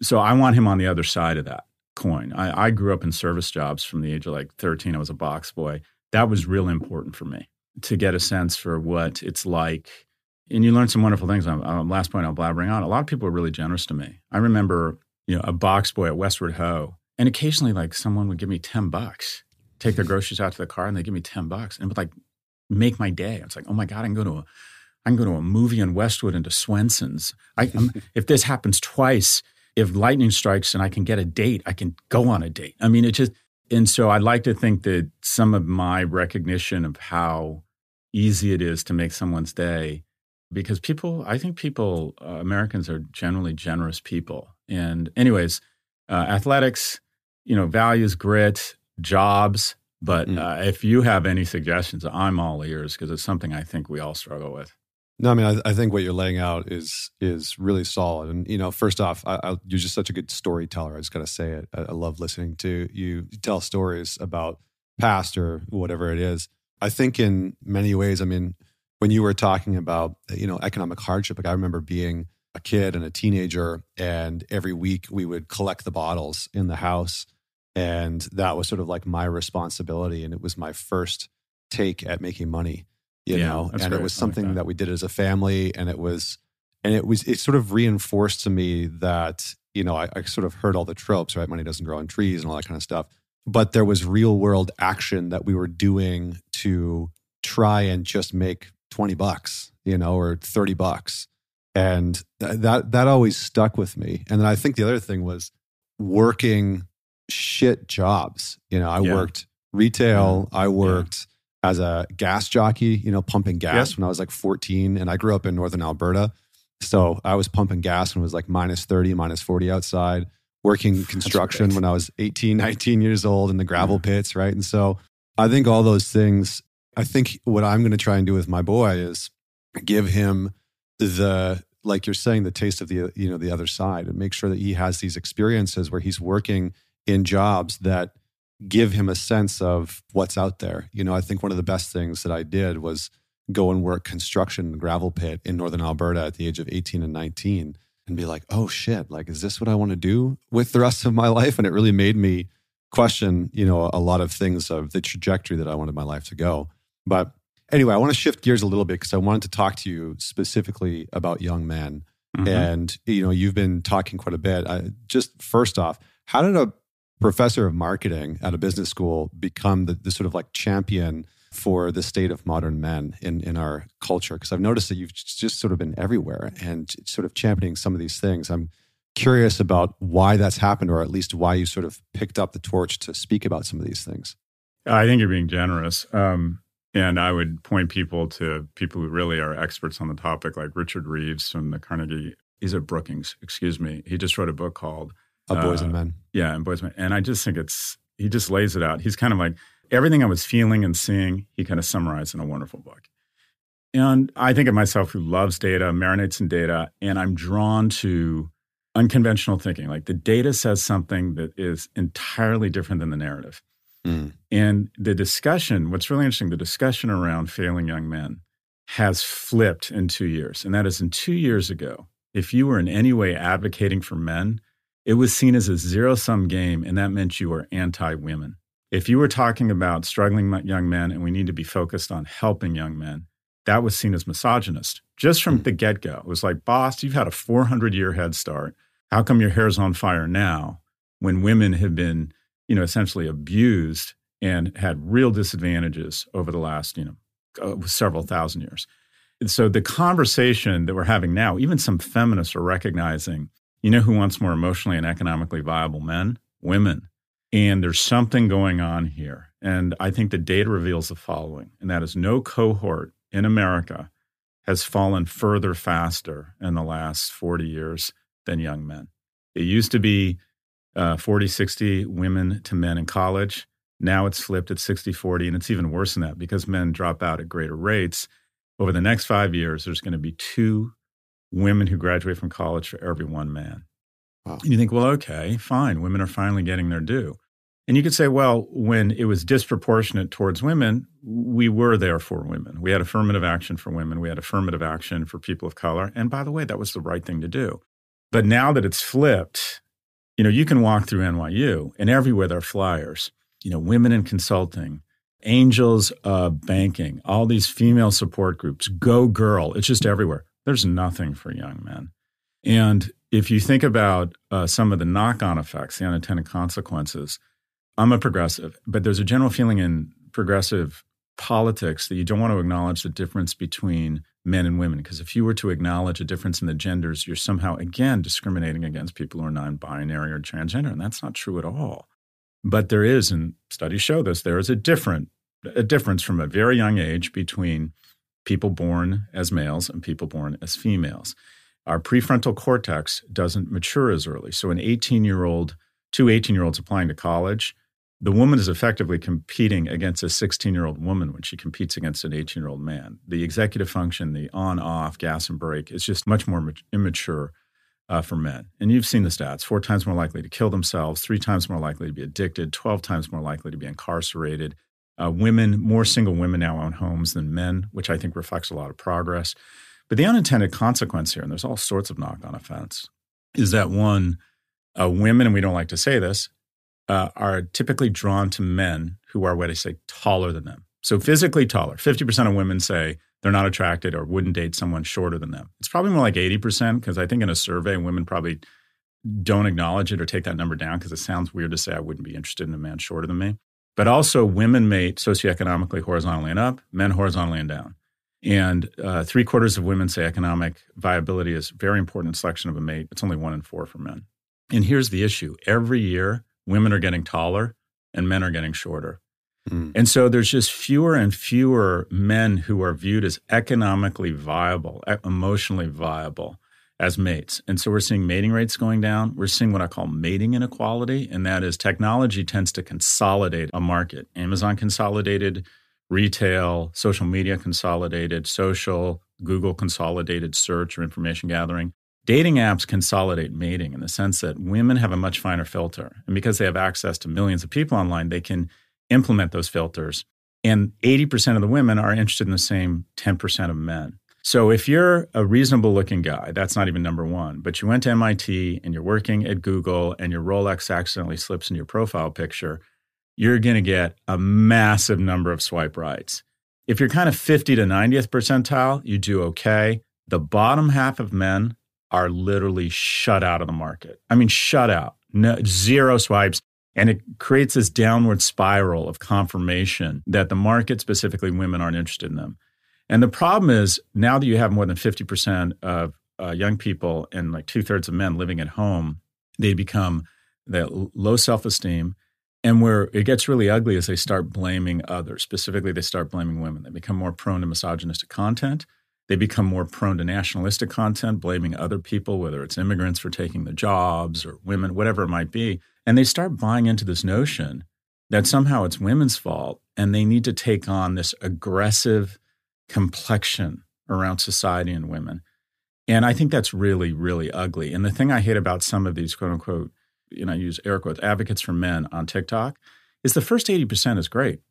[0.02, 2.34] So I want him on the other side of that coin.
[2.34, 4.96] I, I grew up in service jobs from the age of like 13.
[4.96, 5.82] I was a box boy.
[6.14, 7.48] That was real important for me
[7.84, 10.07] to get a sense for what it's like.
[10.50, 11.46] And you learn some wonderful things.
[11.46, 12.84] Um, last point I'll blabbering on.
[12.84, 14.20] A lot of people were really generous to me.
[14.32, 18.38] I remember, you know, a box boy at Westward Ho, and occasionally like someone would
[18.38, 19.44] give me 10 bucks,
[19.80, 21.88] take their groceries out to the car and they give me 10 bucks and it
[21.88, 22.12] would like
[22.70, 23.42] make my day.
[23.44, 24.46] It's like, oh my God, I can go to a,
[25.06, 27.34] I can go to a movie in Westwood into Swenson's.
[27.58, 27.72] I,
[28.16, 29.42] if this happens twice,
[29.76, 32.76] if lightning strikes and I can get a date, I can go on a date.
[32.82, 33.32] I mean, it just,
[33.70, 37.64] and so I'd like to think that some of my recognition of how
[38.14, 40.04] easy it is to make someone's day,
[40.52, 44.56] because people, I think people, uh, Americans are generally generous people.
[44.70, 45.62] And, anyways,
[46.10, 47.00] uh, athletics,
[47.46, 49.76] you know, values, grit, jobs.
[50.02, 50.38] But mm.
[50.38, 54.00] uh, if you have any suggestions, I'm all ears because it's something I think we
[54.00, 54.74] all struggle with.
[55.20, 58.30] No, I mean, I, I, think what you're laying out is is really solid.
[58.30, 60.96] And you know, first off, I, I, you're just such a good storyteller.
[60.96, 61.68] I just got to say it.
[61.74, 64.60] I, I, love listening to you tell stories about
[65.00, 66.50] past or whatever it is.
[66.80, 68.54] I think in many ways, I mean,
[69.00, 72.96] when you were talking about you know economic hardship, like I remember being a kid
[72.96, 77.26] and a teenager, and every week we would collect the bottles in the house,
[77.76, 81.30] and that was sort of like my responsibility, and it was my first
[81.70, 82.86] take at making money
[83.28, 83.94] you yeah, know and great.
[83.94, 84.62] it was something like that.
[84.62, 84.66] that.
[84.66, 86.38] we did as a family and it was
[86.84, 90.46] and it was it sort of reinforced to me that you know I, I, sort
[90.46, 92.78] of heard all the tropes right money doesn't grow on trees and all that kind
[92.78, 93.08] of stuff
[93.46, 97.12] but there was real world action that we were doing to
[97.44, 101.28] try and just make 20 bucks you know or 30 bucks
[101.76, 105.24] and th- that that always stuck with me and then i think the other thing
[105.24, 105.52] was
[106.00, 106.88] working
[107.30, 109.14] shit jobs you know i yeah.
[109.14, 111.28] worked retail i worked
[111.64, 113.98] as a gas jockey, you know, pumping gas yep.
[113.98, 114.98] when I was like 14.
[114.98, 116.32] And I grew up in northern Alberta.
[116.82, 120.28] So I was pumping gas when it was like minus 30, minus 40 outside,
[120.64, 124.54] working construction when I was 18, 19 years old in the gravel pits, right?
[124.54, 124.98] And so
[125.38, 126.62] I think all those things,
[126.98, 129.30] I think what I'm going to try and do with my boy is
[129.86, 130.52] give him
[130.98, 134.34] the like you're saying the taste of the you know the other side and make
[134.34, 136.74] sure that he has these experiences where he's working
[137.06, 138.14] in jobs that
[138.68, 140.90] give him a sense of what's out there.
[140.92, 143.12] You know, I think one of the best things that I did was
[143.52, 147.14] go and work construction gravel pit in northern Alberta at the age of 18 and
[147.14, 150.72] 19 and be like, "Oh shit, like is this what I want to do with
[150.72, 152.48] the rest of my life?" And it really made me
[152.90, 156.24] question, you know, a lot of things of the trajectory that I wanted my life
[156.30, 156.70] to go.
[157.08, 157.32] But
[157.72, 159.90] anyway, I want to shift gears a little bit because I wanted to talk to
[159.90, 162.04] you specifically about young men.
[162.38, 162.48] Mm-hmm.
[162.48, 164.68] And you know, you've been talking quite a bit.
[164.68, 166.74] I, just first off, how did a
[167.20, 171.92] professor of marketing at a business school become the, the sort of like champion for
[171.92, 174.36] the state of modern men in, in our culture?
[174.36, 177.94] Because I've noticed that you've just sort of been everywhere and sort of championing some
[177.94, 178.50] of these things.
[178.50, 178.70] I'm
[179.16, 182.60] curious about why that's happened, or at least why you sort of picked up the
[182.60, 184.36] torch to speak about some of these things.
[184.86, 186.06] I think you're being generous.
[186.14, 186.60] Um,
[186.98, 190.72] and I would point people to people who really are experts on the topic, like
[190.76, 192.36] Richard Reeves from the Carnegie.
[192.60, 194.02] He's at Brookings, excuse me.
[194.06, 195.14] He just wrote a book called
[195.50, 196.14] of Boys uh, and Men.
[196.34, 197.06] Yeah, and Boys and Men.
[197.06, 199.02] And I just think it's, he just lays it out.
[199.02, 199.56] He's kind of like
[199.92, 203.04] everything I was feeling and seeing, he kind of summarized in a wonderful book.
[203.94, 208.50] And I think of myself who loves data, marinates in data, and I'm drawn to
[208.96, 209.88] unconventional thinking.
[209.88, 213.62] Like the data says something that is entirely different than the narrative.
[214.08, 214.34] Mm.
[214.52, 218.42] And the discussion, what's really interesting, the discussion around failing young men
[218.90, 220.64] has flipped in two years.
[220.64, 224.16] And that is in two years ago, if you were in any way advocating for
[224.16, 224.62] men,
[225.06, 228.56] it was seen as a zero sum game, and that meant you were anti women.
[228.92, 232.26] If you were talking about struggling young men and we need to be focused on
[232.26, 233.26] helping young men,
[233.66, 235.64] that was seen as misogynist just from mm.
[235.64, 236.20] the get go.
[236.20, 238.76] It was like, boss, you've had a 400 year head start.
[239.12, 240.80] How come your hair's on fire now
[241.20, 242.32] when women have been,
[242.68, 247.16] you know, essentially abused and had real disadvantages over the last, you know,
[247.62, 248.88] uh, several thousand years?
[249.40, 253.50] And so the conversation that we're having now, even some feminists are recognizing
[253.84, 256.40] you know who wants more emotionally and economically viable men?
[256.62, 257.10] Women.
[257.54, 259.50] And there's something going on here.
[259.62, 264.12] And I think the data reveals the following, and that is no cohort in America
[264.66, 268.12] has fallen further faster in the last 40 years
[268.46, 269.08] than young men.
[269.56, 270.38] It used to be
[270.98, 273.68] uh, 40, 60 women to men in college.
[274.00, 277.24] Now it's flipped at 60, 40, and it's even worse than that because men drop
[277.24, 278.28] out at greater rates.
[278.80, 280.92] Over the next five years, there's going to be two
[281.52, 283.86] women who graduate from college for every one man.
[284.46, 284.60] Wow.
[284.62, 286.02] And you think, well, okay, fine.
[286.02, 287.36] Women are finally getting their due.
[287.88, 292.44] And you could say, well, when it was disproportionate towards women, we were there for
[292.44, 292.82] women.
[292.82, 294.20] We had affirmative action for women.
[294.20, 296.12] We had affirmative action for people of color.
[296.14, 297.80] And by the way, that was the right thing to do.
[298.32, 299.82] But now that it's flipped,
[300.38, 303.32] you know, you can walk through NYU and everywhere there are flyers,
[303.64, 305.02] you know, women in consulting,
[305.44, 309.74] angels uh, banking, all these female support groups, go girl.
[309.74, 312.10] It's just everywhere there's nothing for young men.
[312.64, 317.40] And if you think about uh, some of the knock on effects, the unintended consequences,
[317.98, 321.04] I'm a progressive, but there's a general feeling in progressive
[321.38, 324.98] politics that you don't want to acknowledge the difference between men and women.
[324.98, 328.84] Because if you were to acknowledge a difference in the genders, you're somehow, again, discriminating
[328.84, 330.92] against people who are non binary or transgender.
[330.92, 332.08] And that's not true at all.
[332.64, 335.30] But there is, and studies show this, there is a different
[335.76, 337.92] a difference from a very young age between
[338.46, 341.36] people born as males and people born as females.
[341.86, 344.52] Our prefrontal cortex doesn't mature as early.
[344.52, 345.76] So, an 18 year old,
[346.12, 347.76] two 18 year olds applying to college,
[348.20, 352.24] the woman is effectively competing against a 16 year old woman when she competes against
[352.24, 353.20] an 18 year old man.
[353.28, 357.54] The executive function, the on off, gas and brake, is just much more immature
[358.10, 358.68] uh, for men.
[358.80, 361.80] And you've seen the stats four times more likely to kill themselves, three times more
[361.80, 364.76] likely to be addicted, 12 times more likely to be incarcerated,
[365.22, 368.76] uh, women, more single women now own homes than men, which I think reflects a
[368.76, 369.56] lot of progress.
[370.10, 373.10] But the unintended consequence here, and there's all sorts of knock on effects,
[373.56, 374.38] is that one,
[375.00, 376.50] uh, women, and we don't like to say this,
[377.08, 380.86] uh, are typically drawn to men who are what I say taller than them.
[381.02, 381.96] So physically taller.
[381.96, 385.70] 50% of women say they're not attracted or wouldn't date someone shorter than them.
[385.80, 388.60] It's probably more like 80% because I think in a survey, women probably
[389.44, 392.00] don't acknowledge it or take that number down because it sounds weird to say I
[392.00, 393.58] wouldn't be interested in a man shorter than me.
[393.96, 397.96] But also, women mate socioeconomically horizontally and up, men horizontally and down.
[398.44, 402.78] And uh, three quarters of women say economic viability is very important in selection of
[402.78, 403.08] a mate.
[403.12, 404.26] It's only one in four for men.
[404.72, 407.74] And here's the issue every year, women are getting taller
[408.14, 409.20] and men are getting shorter.
[409.70, 409.94] Mm.
[409.96, 415.88] And so there's just fewer and fewer men who are viewed as economically viable, emotionally
[415.88, 416.60] viable.
[417.00, 417.62] as mates.
[417.68, 419.36] And so we're seeing mating rates going down.
[419.36, 423.80] We're seeing what I call mating inequality, and that is technology tends to consolidate a
[423.80, 424.28] market.
[424.36, 425.66] Amazon consolidated
[426.10, 431.94] retail, social media consolidated, social, Google consolidated search or information gathering.
[432.28, 436.24] Dating apps consolidate mating in the sense that women have a much finer filter.
[436.28, 438.70] And because they have access to millions of people online, they can
[439.10, 440.26] implement those filters.
[440.62, 444.20] And 80% of the women are interested in the same 10% of men.
[444.44, 448.04] So if you're a reasonable looking guy, that's not even number one, but you went
[448.04, 452.30] to MIT and you're working at Google and your Rolex accidentally slips in your profile
[452.30, 452.82] picture,
[453.38, 456.44] you're going to get a massive number of swipe rights.
[456.88, 460.02] If you're kind of 50 to 90th percentile, you do okay.
[460.28, 461.78] The bottom half of men
[462.12, 464.22] are literally shut out of the market.
[464.30, 466.62] I mean, shut out, no, zero swipes.
[466.96, 472.32] And it creates this downward spiral of confirmation that the market, specifically women, aren't interested
[472.32, 472.58] in them.
[473.08, 477.28] And the problem is now that you have more than 50% of uh, young people
[477.32, 479.22] and like two thirds of men living at home,
[479.60, 480.24] they become
[480.66, 482.16] that low self esteem.
[482.64, 485.44] And where it gets really ugly is they start blaming others.
[485.44, 486.84] Specifically, they start blaming women.
[486.84, 488.86] They become more prone to misogynistic content.
[489.28, 493.66] They become more prone to nationalistic content, blaming other people, whether it's immigrants for taking
[493.66, 495.82] the jobs or women, whatever it might be.
[496.06, 497.84] And they start buying into this notion
[498.30, 502.40] that somehow it's women's fault and they need to take on this aggressive,
[502.88, 505.42] complexion around society and women.
[506.08, 507.94] And I think that's really, really ugly.
[507.94, 509.92] And the thing I hate about some of these quote unquote,
[510.30, 512.78] you know, I use air quotes, advocates for men on TikTok
[513.24, 514.62] is the first 80% is great.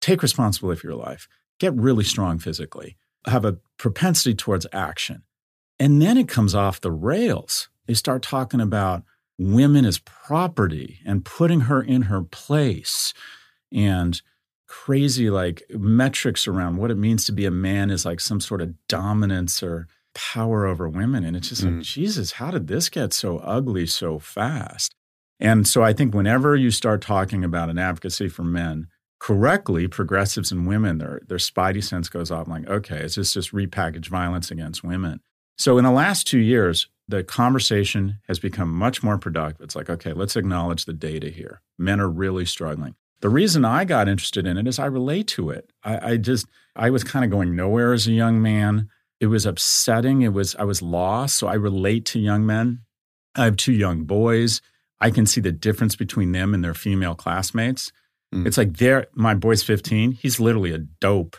[0.00, 1.26] Take responsibility for your life,
[1.58, 5.22] get really strong physically, have a propensity towards action.
[5.78, 7.68] And then it comes off the rails.
[7.86, 9.04] They start talking about
[9.38, 13.12] women as property and putting her in her place
[13.72, 14.20] and
[14.66, 18.62] crazy like metrics around what it means to be a man is like some sort
[18.62, 21.24] of dominance or power over women.
[21.24, 21.76] And it's just mm.
[21.76, 24.94] like, Jesus, how did this get so ugly so fast?
[25.38, 30.52] And so I think whenever you start talking about an advocacy for men, correctly, progressives
[30.52, 34.50] and women, their their spidey sense goes off like, okay, is this just repackaged violence
[34.50, 35.20] against women?
[35.58, 39.64] So in the last two years, the conversation has become much more productive.
[39.64, 41.62] It's like, okay, let's acknowledge the data here.
[41.78, 42.94] Men are really struggling.
[43.20, 45.70] The reason I got interested in it is I relate to it.
[45.82, 48.88] I, I just I was kind of going nowhere as a young man.
[49.20, 50.22] It was upsetting.
[50.22, 51.38] It was I was lost.
[51.38, 52.80] So I relate to young men.
[53.34, 54.60] I have two young boys.
[55.00, 57.92] I can see the difference between them and their female classmates.
[58.34, 58.46] Mm.
[58.46, 60.12] It's like they're my boy's 15.
[60.12, 61.36] He's literally a dope.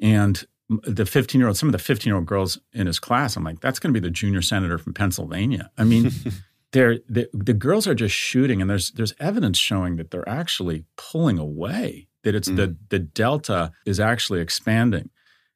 [0.00, 3.36] And the 15 year old, some of the 15 year old girls in his class,
[3.36, 5.70] I'm like, that's going to be the junior senator from Pennsylvania.
[5.76, 6.10] I mean,
[6.72, 10.84] they're the, the girls are just shooting, and there's there's evidence showing that they're actually
[10.96, 12.08] pulling away.
[12.22, 12.56] That it's mm.
[12.56, 15.10] the the delta is actually expanding,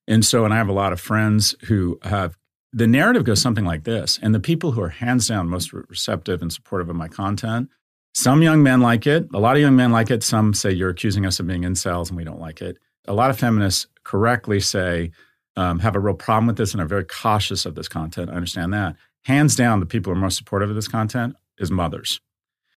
[0.09, 2.37] and so and I have a lot of friends who have
[2.73, 6.43] the narrative goes something like this, and the people who are hands down most receptive
[6.43, 7.69] and supportive of my content.
[8.15, 9.29] Some young men like it.
[9.35, 10.23] A lot of young men like it.
[10.23, 12.79] Some say you're accusing us of being incels, and we don't like it.
[13.07, 15.11] A lot of feminists correctly say
[15.57, 18.31] um, have a real problem with this and are very cautious of this content.
[18.31, 21.71] I understand that hands down, the people who are most supportive of this content is
[21.71, 22.21] mothers.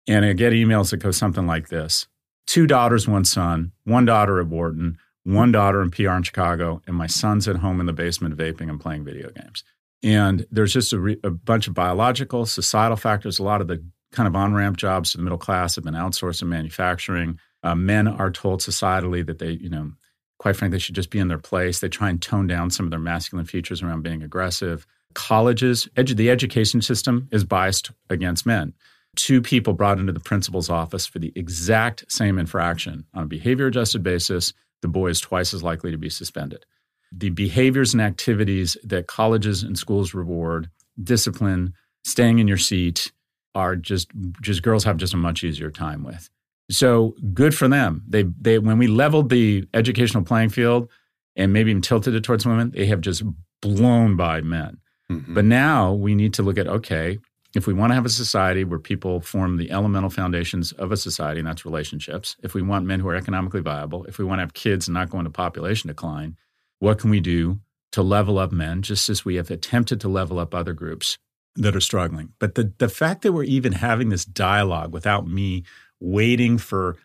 [0.09, 2.07] And I get emails that go something like this
[2.46, 6.96] two daughters, one son, one daughter at Wharton, one daughter in PR in Chicago, and
[6.96, 9.64] my son's at home in the basement vaping and playing video games.
[10.03, 13.40] And there's just a, re- a bunch of biological, societal factors.
[13.40, 15.95] A lot of the kind of on ramp jobs to the middle class have been
[15.95, 17.38] outsourced in manufacturing.
[17.62, 19.92] Uh, men are told societally that they, you know,
[20.38, 21.81] quite frankly, should just be in their place.
[21.81, 26.14] They try and tone down some of their masculine features around being aggressive colleges, edu-
[26.14, 28.75] the education system is biased against men.
[29.16, 33.66] Two people brought into the principal's office for the exact same infraction on a behavior
[33.66, 36.66] adjusted basis, the boy is twice as likely to be suspended.
[37.11, 40.69] The behaviors and activities that colleges and schools reward,
[41.03, 41.73] discipline,
[42.05, 43.11] staying in your seat,
[43.57, 44.11] are just
[44.42, 46.29] just girls have just a much easier time with.
[46.71, 48.05] So good for them.
[48.07, 50.90] They they when we leveled the educational playing field
[51.35, 53.25] and maybe even tilted it towards women, they have just
[53.62, 54.79] blown by men.
[55.11, 55.35] Mm-hmm.
[55.35, 57.19] But now we need to look at okay,
[57.55, 60.97] if we want to have a society where people form the elemental foundations of a
[60.97, 64.38] society, and that's relationships, if we want men who are economically viable, if we want
[64.38, 66.37] to have kids and not go into population decline,
[66.81, 67.61] what can we do
[67.92, 71.17] to level up men, just as we have attempted to level up other groups
[71.57, 72.33] that are struggling?
[72.38, 75.65] But the, the fact that we're even having this dialogue without me
[76.00, 76.96] waiting for,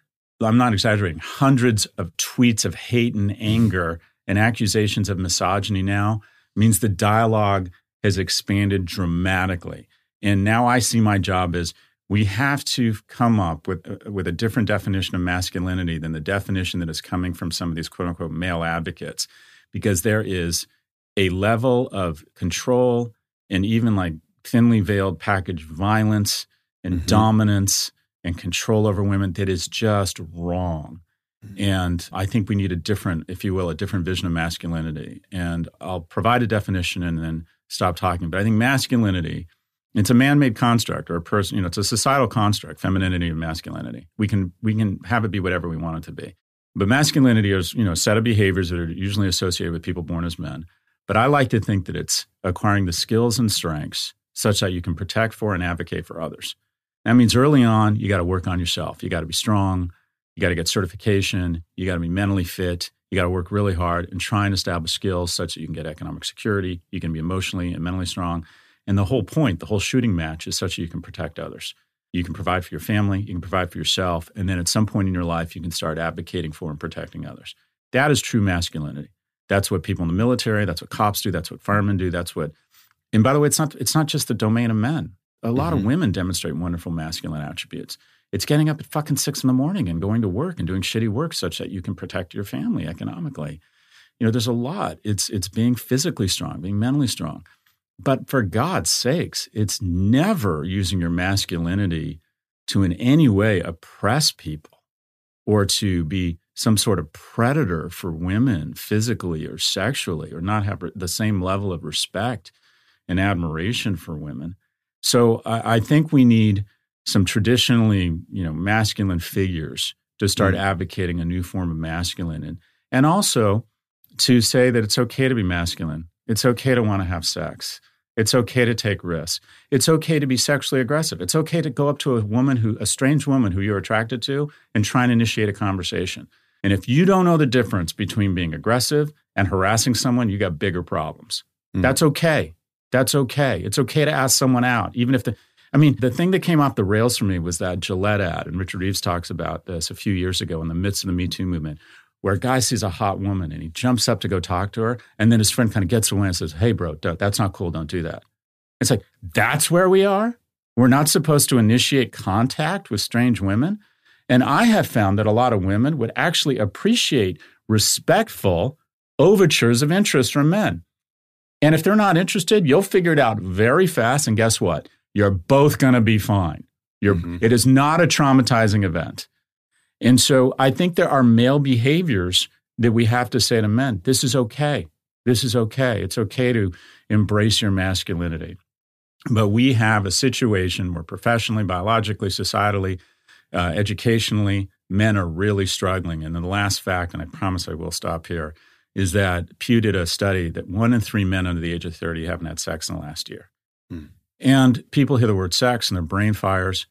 [0.42, 6.22] I'm not exaggerating, hundreds of tweets of hate and anger and accusations of misogyny now
[6.56, 7.70] means the dialogue
[8.04, 9.88] has expanded dramatically.
[10.22, 11.74] And now I see my job as
[12.10, 16.20] we have to come up with, uh, with a different definition of masculinity than the
[16.20, 19.28] definition that is coming from some of these quote unquote male advocates,
[19.72, 20.68] because there is
[21.16, 23.14] a level of control
[23.50, 24.14] and even like
[24.44, 26.48] thinly veiled packaged violence
[26.84, 27.06] and mm-hmm.
[27.06, 27.92] dominance
[28.24, 31.02] and control over women that is just wrong.
[31.46, 31.64] Mm-hmm.
[31.64, 35.22] And I think we need a different, if you will, a different vision of masculinity.
[35.32, 38.30] And I'll provide a definition and then stop talking.
[38.30, 39.48] But I think masculinity,
[39.96, 43.40] it's a man-made construct or a person, you know, it's a societal construct, femininity and
[43.40, 44.08] masculinity.
[44.18, 46.36] We can we can have it be whatever we want it to be.
[46.76, 50.04] But masculinity is, you know, a set of behaviors that are usually associated with people
[50.04, 50.66] born as men.
[51.08, 54.82] But I like to think that it's acquiring the skills and strengths such that you
[54.82, 56.56] can protect for and advocate for others.
[57.06, 59.02] That means early on, you got to work on yourself.
[59.04, 59.92] You got to be strong.
[60.36, 61.64] You got to get certification.
[61.76, 62.92] You got to be mentally fit.
[63.10, 65.74] You got to work really hard and try and establish skills such that you can
[65.74, 66.82] get economic security.
[66.92, 68.46] You can be emotionally and mentally strong.
[68.88, 71.76] And the whole point, the whole shooting match is such that you can protect others.
[72.14, 74.86] You can provide for your family, you can provide for yourself, and then at some
[74.86, 77.56] point in your life, you can start advocating for and protecting others.
[77.94, 79.12] That is true masculinity.
[79.48, 82.36] That's what people in the military, that's what cops do, that's what firemen do, that's
[82.36, 82.52] what
[83.14, 85.14] and by the way, it's not it's not just the domain of men.
[85.44, 85.80] A lot mm-hmm.
[85.80, 87.98] of women demonstrate wonderful masculine attributes.
[88.32, 90.82] It's getting up at fucking six in the morning and going to work and doing
[90.82, 93.60] shitty work such that you can protect your family economically.
[94.20, 95.00] You know, there's a lot.
[95.04, 97.46] It's it's being physically strong, being mentally strong.
[98.00, 102.22] But for God's sakes, it's never using your masculinity
[102.68, 104.84] to in any way oppress people
[105.46, 110.82] or to be some sort of predator for women physically or sexually or not have
[110.96, 112.52] the same level of respect
[113.08, 114.56] and admiration for women.
[115.02, 116.66] So I, I think we need
[117.06, 120.64] some traditionally, you know, masculine figures to start mm-hmm.
[120.64, 122.58] advocating a new form of masculine and
[122.92, 123.66] and also
[124.18, 126.10] to say that it's okay to be masculine.
[126.28, 127.80] It's okay to want to have sex.
[128.18, 129.40] It's okay to take risks.
[129.72, 131.22] It's okay to be sexually aggressive.
[131.22, 134.22] It's okay to go up to a woman who, a strange woman who you're attracted
[134.24, 136.28] to, and try and initiate a conversation.
[136.64, 140.60] And if you don't know the difference between being aggressive and harassing someone, you got
[140.60, 141.44] bigger problems.
[141.76, 141.82] Mm.
[141.82, 142.54] That's okay.
[142.92, 143.62] That's okay.
[143.62, 145.36] It's okay to ask someone out, even if the
[145.74, 148.46] I mean, the thing that came off the rails for me was that Gillette ad,
[148.46, 151.14] and Richard Reeves talks about this a few years ago in the midst of the
[151.14, 151.80] Me Too movement,
[152.20, 154.82] where a guy sees a hot woman and he jumps up to go talk to
[154.82, 157.54] her, and then his friend kind of gets away and says, "Hey, bro, that's not
[157.54, 157.72] cool.
[157.72, 158.24] Don't do that."
[158.82, 160.38] It's like that's where we are.
[160.76, 163.80] We're not supposed to initiate contact with strange women,
[164.28, 168.78] and I have found that a lot of women would actually appreciate respectful
[169.18, 170.84] overtures of interest from men.
[171.62, 174.28] And if they're not interested, you'll figure it out very fast.
[174.28, 174.90] And guess what?
[175.14, 176.66] You're both going to be fine.
[177.04, 177.38] Mm-hmm.
[177.42, 179.28] It is not a traumatizing event.
[180.00, 184.02] And so I think there are male behaviors that we have to say to men
[184.04, 184.88] this is okay.
[185.26, 186.02] This is okay.
[186.02, 186.72] It's okay to
[187.10, 188.58] embrace your masculinity.
[189.30, 193.00] But we have a situation where professionally, biologically, societally,
[193.54, 196.24] uh, educationally, men are really struggling.
[196.24, 198.56] And then the last fact, and I promise I will stop here,
[198.94, 201.96] is that Pew did a study that one in three men under the age of
[201.96, 203.50] 30 haven't had sex in the last year.
[203.90, 204.06] Hmm.
[204.40, 206.88] And people hear the word sex and their brain fires.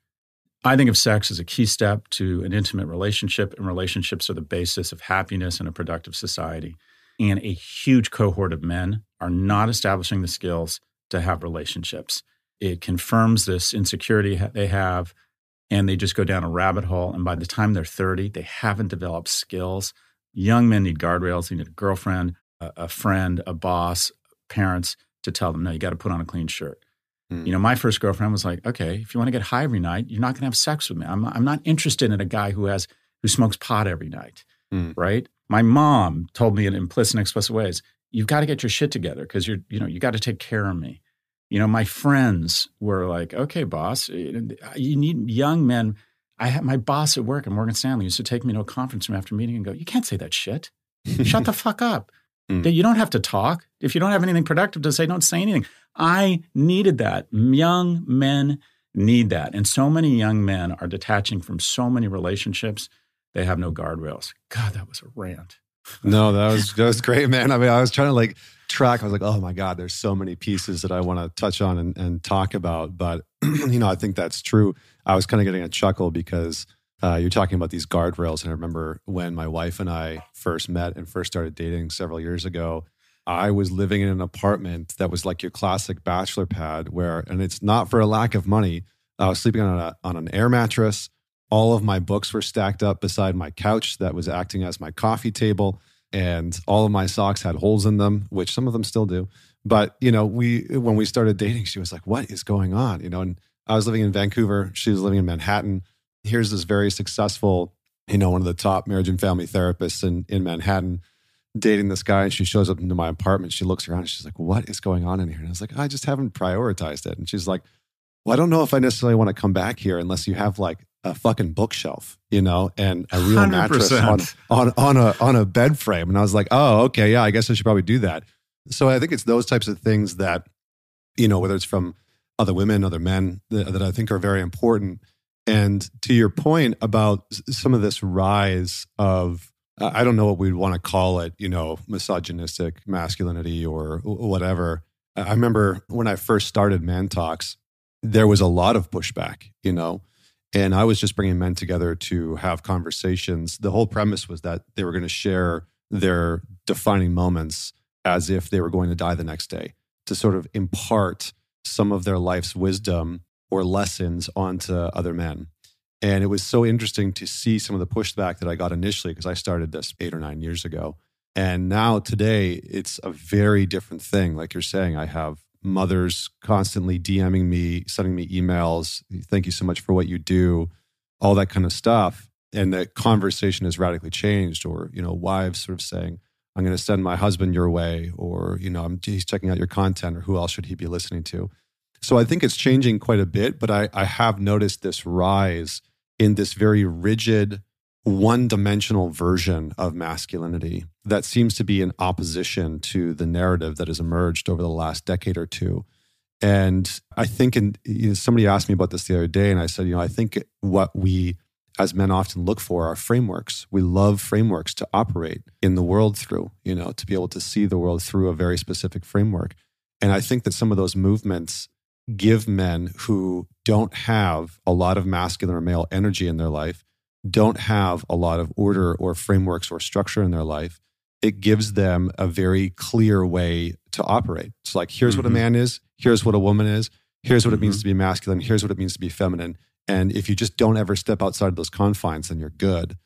[0.64, 4.34] I think of sex as a key step to an intimate relationship, and relationships are
[4.34, 6.76] the basis of happiness in a productive society.
[7.18, 10.80] And a huge cohort of men are not establishing the skills
[11.10, 12.22] to have relationships.
[12.60, 15.14] It confirms this insecurity they have,
[15.70, 17.12] and they just go down a rabbit hole.
[17.12, 19.92] And by the time they're 30, they haven't developed skills
[20.32, 21.48] Young men need guardrails.
[21.48, 24.12] They need a girlfriend, a, a friend, a boss,
[24.48, 26.84] parents to tell them, no, you got to put on a clean shirt.
[27.32, 27.46] Mm.
[27.46, 29.80] You know, my first girlfriend was like, okay, if you want to get high every
[29.80, 31.06] night, you're not going to have sex with me.
[31.06, 32.88] I'm, I'm not interested in a guy who has
[33.22, 34.94] who smokes pot every night, mm.
[34.96, 35.28] right?
[35.48, 38.90] My mom told me in implicit and explicit ways, you've got to get your shit
[38.90, 41.02] together because you're, you know, you got to take care of me.
[41.50, 45.96] You know, my friends were like, okay, boss, you need young men
[46.40, 48.64] I had my boss at work at Morgan Stanley used to take me to a
[48.64, 50.70] conference room after meeting and go, "You can't say that shit.
[51.22, 52.10] Shut the fuck up.
[52.50, 52.74] Mm.
[52.74, 53.64] You don't have to talk.
[53.80, 57.28] If you don't have anything productive to say, don't say anything." I needed that.
[57.30, 58.58] Young men
[58.92, 62.88] need that, and so many young men are detaching from so many relationships.
[63.34, 64.32] They have no guardrails.
[64.48, 65.58] God, that was a rant.
[66.02, 67.52] no, that was that was great, man.
[67.52, 68.36] I mean, I was trying to like
[68.68, 69.02] track.
[69.02, 71.60] I was like, oh my god, there's so many pieces that I want to touch
[71.60, 72.96] on and, and talk about.
[72.96, 74.74] But you know, I think that's true.
[75.06, 76.66] I was kind of getting a chuckle because
[77.02, 78.42] uh, you're talking about these guardrails.
[78.42, 82.20] And I remember when my wife and I first met and first started dating several
[82.20, 82.84] years ago,
[83.26, 87.40] I was living in an apartment that was like your classic bachelor pad where, and
[87.40, 88.82] it's not for a lack of money.
[89.18, 91.10] I was sleeping on, a, on an air mattress.
[91.50, 94.90] All of my books were stacked up beside my couch that was acting as my
[94.90, 95.80] coffee table.
[96.12, 99.28] And all of my socks had holes in them, which some of them still do.
[99.64, 103.00] But, you know, we, when we started dating, she was like, what is going on?
[103.00, 104.70] You know, and I was living in Vancouver.
[104.74, 105.82] She was living in Manhattan.
[106.24, 107.72] Here's this very successful,
[108.08, 111.00] you know, one of the top marriage and family therapists in, in Manhattan.
[111.58, 113.52] dating this guy and she shows up into my apartment.
[113.52, 115.38] She looks around and she's like, What is going on in here?
[115.38, 117.18] And I was like, I just haven't prioritized it.
[117.18, 117.62] And she's like,
[118.24, 120.58] Well, I don't know if I necessarily want to come back here unless you have
[120.58, 123.50] like a fucking bookshelf, you know, and a real 100%.
[123.50, 126.08] mattress on, on, on a on a bed frame.
[126.08, 128.24] And I was like, Oh, okay, yeah, I guess I should probably do that.
[128.68, 130.46] So I think it's those types of things that,
[131.16, 131.94] you know, whether it's from
[132.40, 135.00] other women, other men, that, that I think are very important.
[135.46, 140.52] And to your point about some of this rise of I don't know what we'd
[140.52, 144.82] want to call it, you know, misogynistic masculinity or whatever.
[145.16, 147.56] I remember when I first started ManTalks,
[148.02, 150.02] there was a lot of pushback, you know,
[150.52, 153.58] and I was just bringing men together to have conversations.
[153.58, 157.72] The whole premise was that they were going to share their defining moments
[158.04, 159.74] as if they were going to die the next day
[160.06, 161.32] to sort of impart
[161.64, 165.48] some of their life's wisdom or lessons onto other men.
[166.02, 169.12] And it was so interesting to see some of the pushback that I got initially
[169.12, 170.96] because I started this eight or nine years ago.
[171.36, 174.34] And now today, it's a very different thing.
[174.34, 179.02] Like you're saying, I have mothers constantly DMing me, sending me emails.
[179.26, 180.70] Thank you so much for what you do,
[181.20, 182.30] all that kind of stuff.
[182.52, 184.66] And the conversation has radically changed.
[184.66, 186.18] Or, you know, wives sort of saying,
[186.56, 189.58] I'm going to send my husband your way, or, you know, I'm, he's checking out
[189.58, 191.50] your content, or who else should he be listening to?
[192.02, 195.80] So I think it's changing quite a bit, but I, I have noticed this rise
[196.18, 197.62] in this very rigid,
[198.02, 203.88] one dimensional version of masculinity that seems to be in opposition to the narrative that
[203.88, 205.84] has emerged over the last decade or two.
[206.42, 209.60] And I think, in, you know, somebody asked me about this the other day, and
[209.60, 211.36] I said, you know, I think what we
[211.78, 213.66] as men often look for are frameworks.
[213.70, 217.40] We love frameworks to operate in the world through, you know, to be able to
[217.40, 219.54] see the world through a very specific framework.
[220.00, 221.68] And I think that some of those movements
[222.16, 226.84] give men who don't have a lot of masculine or male energy in their life,
[227.28, 230.80] don't have a lot of order or frameworks or structure in their life,
[231.22, 234.52] it gives them a very clear way to operate.
[234.64, 235.18] It's like, here's mm-hmm.
[235.20, 235.34] what a mm-hmm.
[235.34, 236.90] man is, here's what a woman is,
[237.22, 237.62] here's what mm-hmm.
[237.62, 237.88] it means mm-hmm.
[237.88, 239.58] to be masculine, here's what it means to be feminine.
[239.88, 242.96] And if you just don't ever step outside of those confines, then you're good.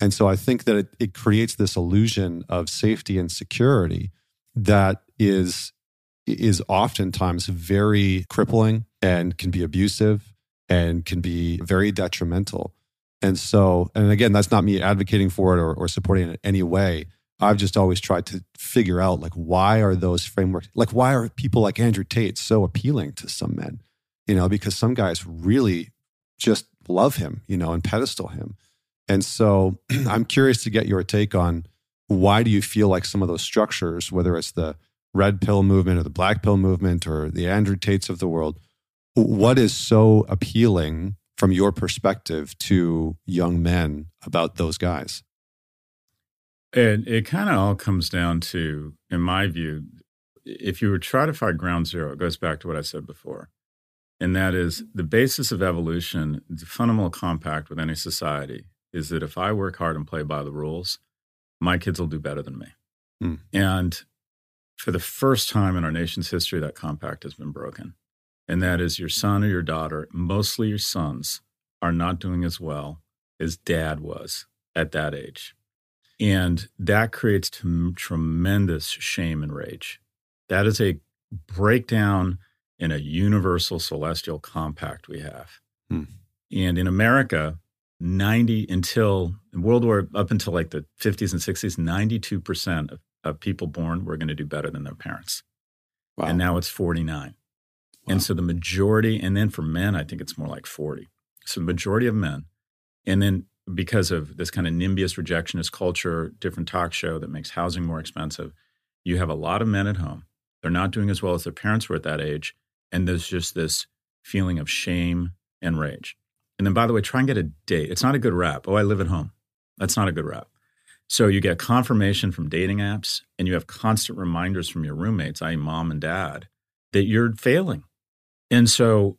[0.00, 4.10] And so I think that it, it creates this illusion of safety and security
[4.54, 5.72] that is
[6.26, 10.32] is oftentimes very crippling and can be abusive
[10.68, 12.74] and can be very detrimental.
[13.20, 16.38] And so, and again, that's not me advocating for it or, or supporting it in
[16.42, 17.06] any way.
[17.38, 21.28] I've just always tried to figure out like why are those frameworks like why are
[21.28, 23.82] people like Andrew Tate so appealing to some men?
[24.26, 25.91] You know, because some guys really
[26.42, 28.56] just love him, you know, and pedestal him.
[29.08, 29.78] And so
[30.08, 31.66] I'm curious to get your take on
[32.08, 34.76] why do you feel like some of those structures, whether it's the
[35.14, 38.58] red pill movement or the black pill movement or the Andrew Tates of the world.
[39.14, 45.22] What is so appealing from your perspective to young men about those guys?
[46.74, 49.84] And it kind of all comes down to, in my view,
[50.46, 53.06] if you were try to find ground zero, it goes back to what I said
[53.06, 53.50] before.
[54.22, 59.20] And that is the basis of evolution, the fundamental compact with any society is that
[59.20, 61.00] if I work hard and play by the rules,
[61.60, 62.66] my kids will do better than me.
[63.20, 63.40] Mm.
[63.52, 64.00] And
[64.76, 67.94] for the first time in our nation's history, that compact has been broken.
[68.46, 71.40] And that is your son or your daughter, mostly your sons,
[71.80, 73.02] are not doing as well
[73.40, 74.46] as dad was
[74.76, 75.56] at that age.
[76.20, 80.00] And that creates t- tremendous shame and rage.
[80.48, 81.00] That is a
[81.48, 82.38] breakdown
[82.82, 85.60] in a universal celestial compact we have.
[85.88, 86.04] Hmm.
[86.52, 87.58] And in America,
[88.00, 93.66] 90 until World War up until like the 50s and 60s, 92% of of people
[93.66, 95.42] born were going to do better than their parents.
[96.16, 96.26] Wow.
[96.26, 97.34] And now it's 49.
[98.06, 98.12] Wow.
[98.12, 101.08] And so the majority, and then for men, I think it's more like 40.
[101.44, 102.46] So the majority of men,
[103.06, 107.50] and then because of this kind of NIMBYist rejectionist culture, different talk show that makes
[107.50, 108.52] housing more expensive,
[109.04, 110.24] you have a lot of men at home.
[110.60, 112.54] They're not doing as well as their parents were at that age.
[112.92, 113.86] And there's just this
[114.22, 116.16] feeling of shame and rage.
[116.58, 117.90] And then, by the way, try and get a date.
[117.90, 118.68] It's not a good rap.
[118.68, 119.32] Oh, I live at home.
[119.78, 120.48] That's not a good rap.
[121.08, 125.42] So you get confirmation from dating apps and you have constant reminders from your roommates,
[125.42, 126.48] i.e., mom and dad,
[126.92, 127.84] that you're failing.
[128.50, 129.18] And so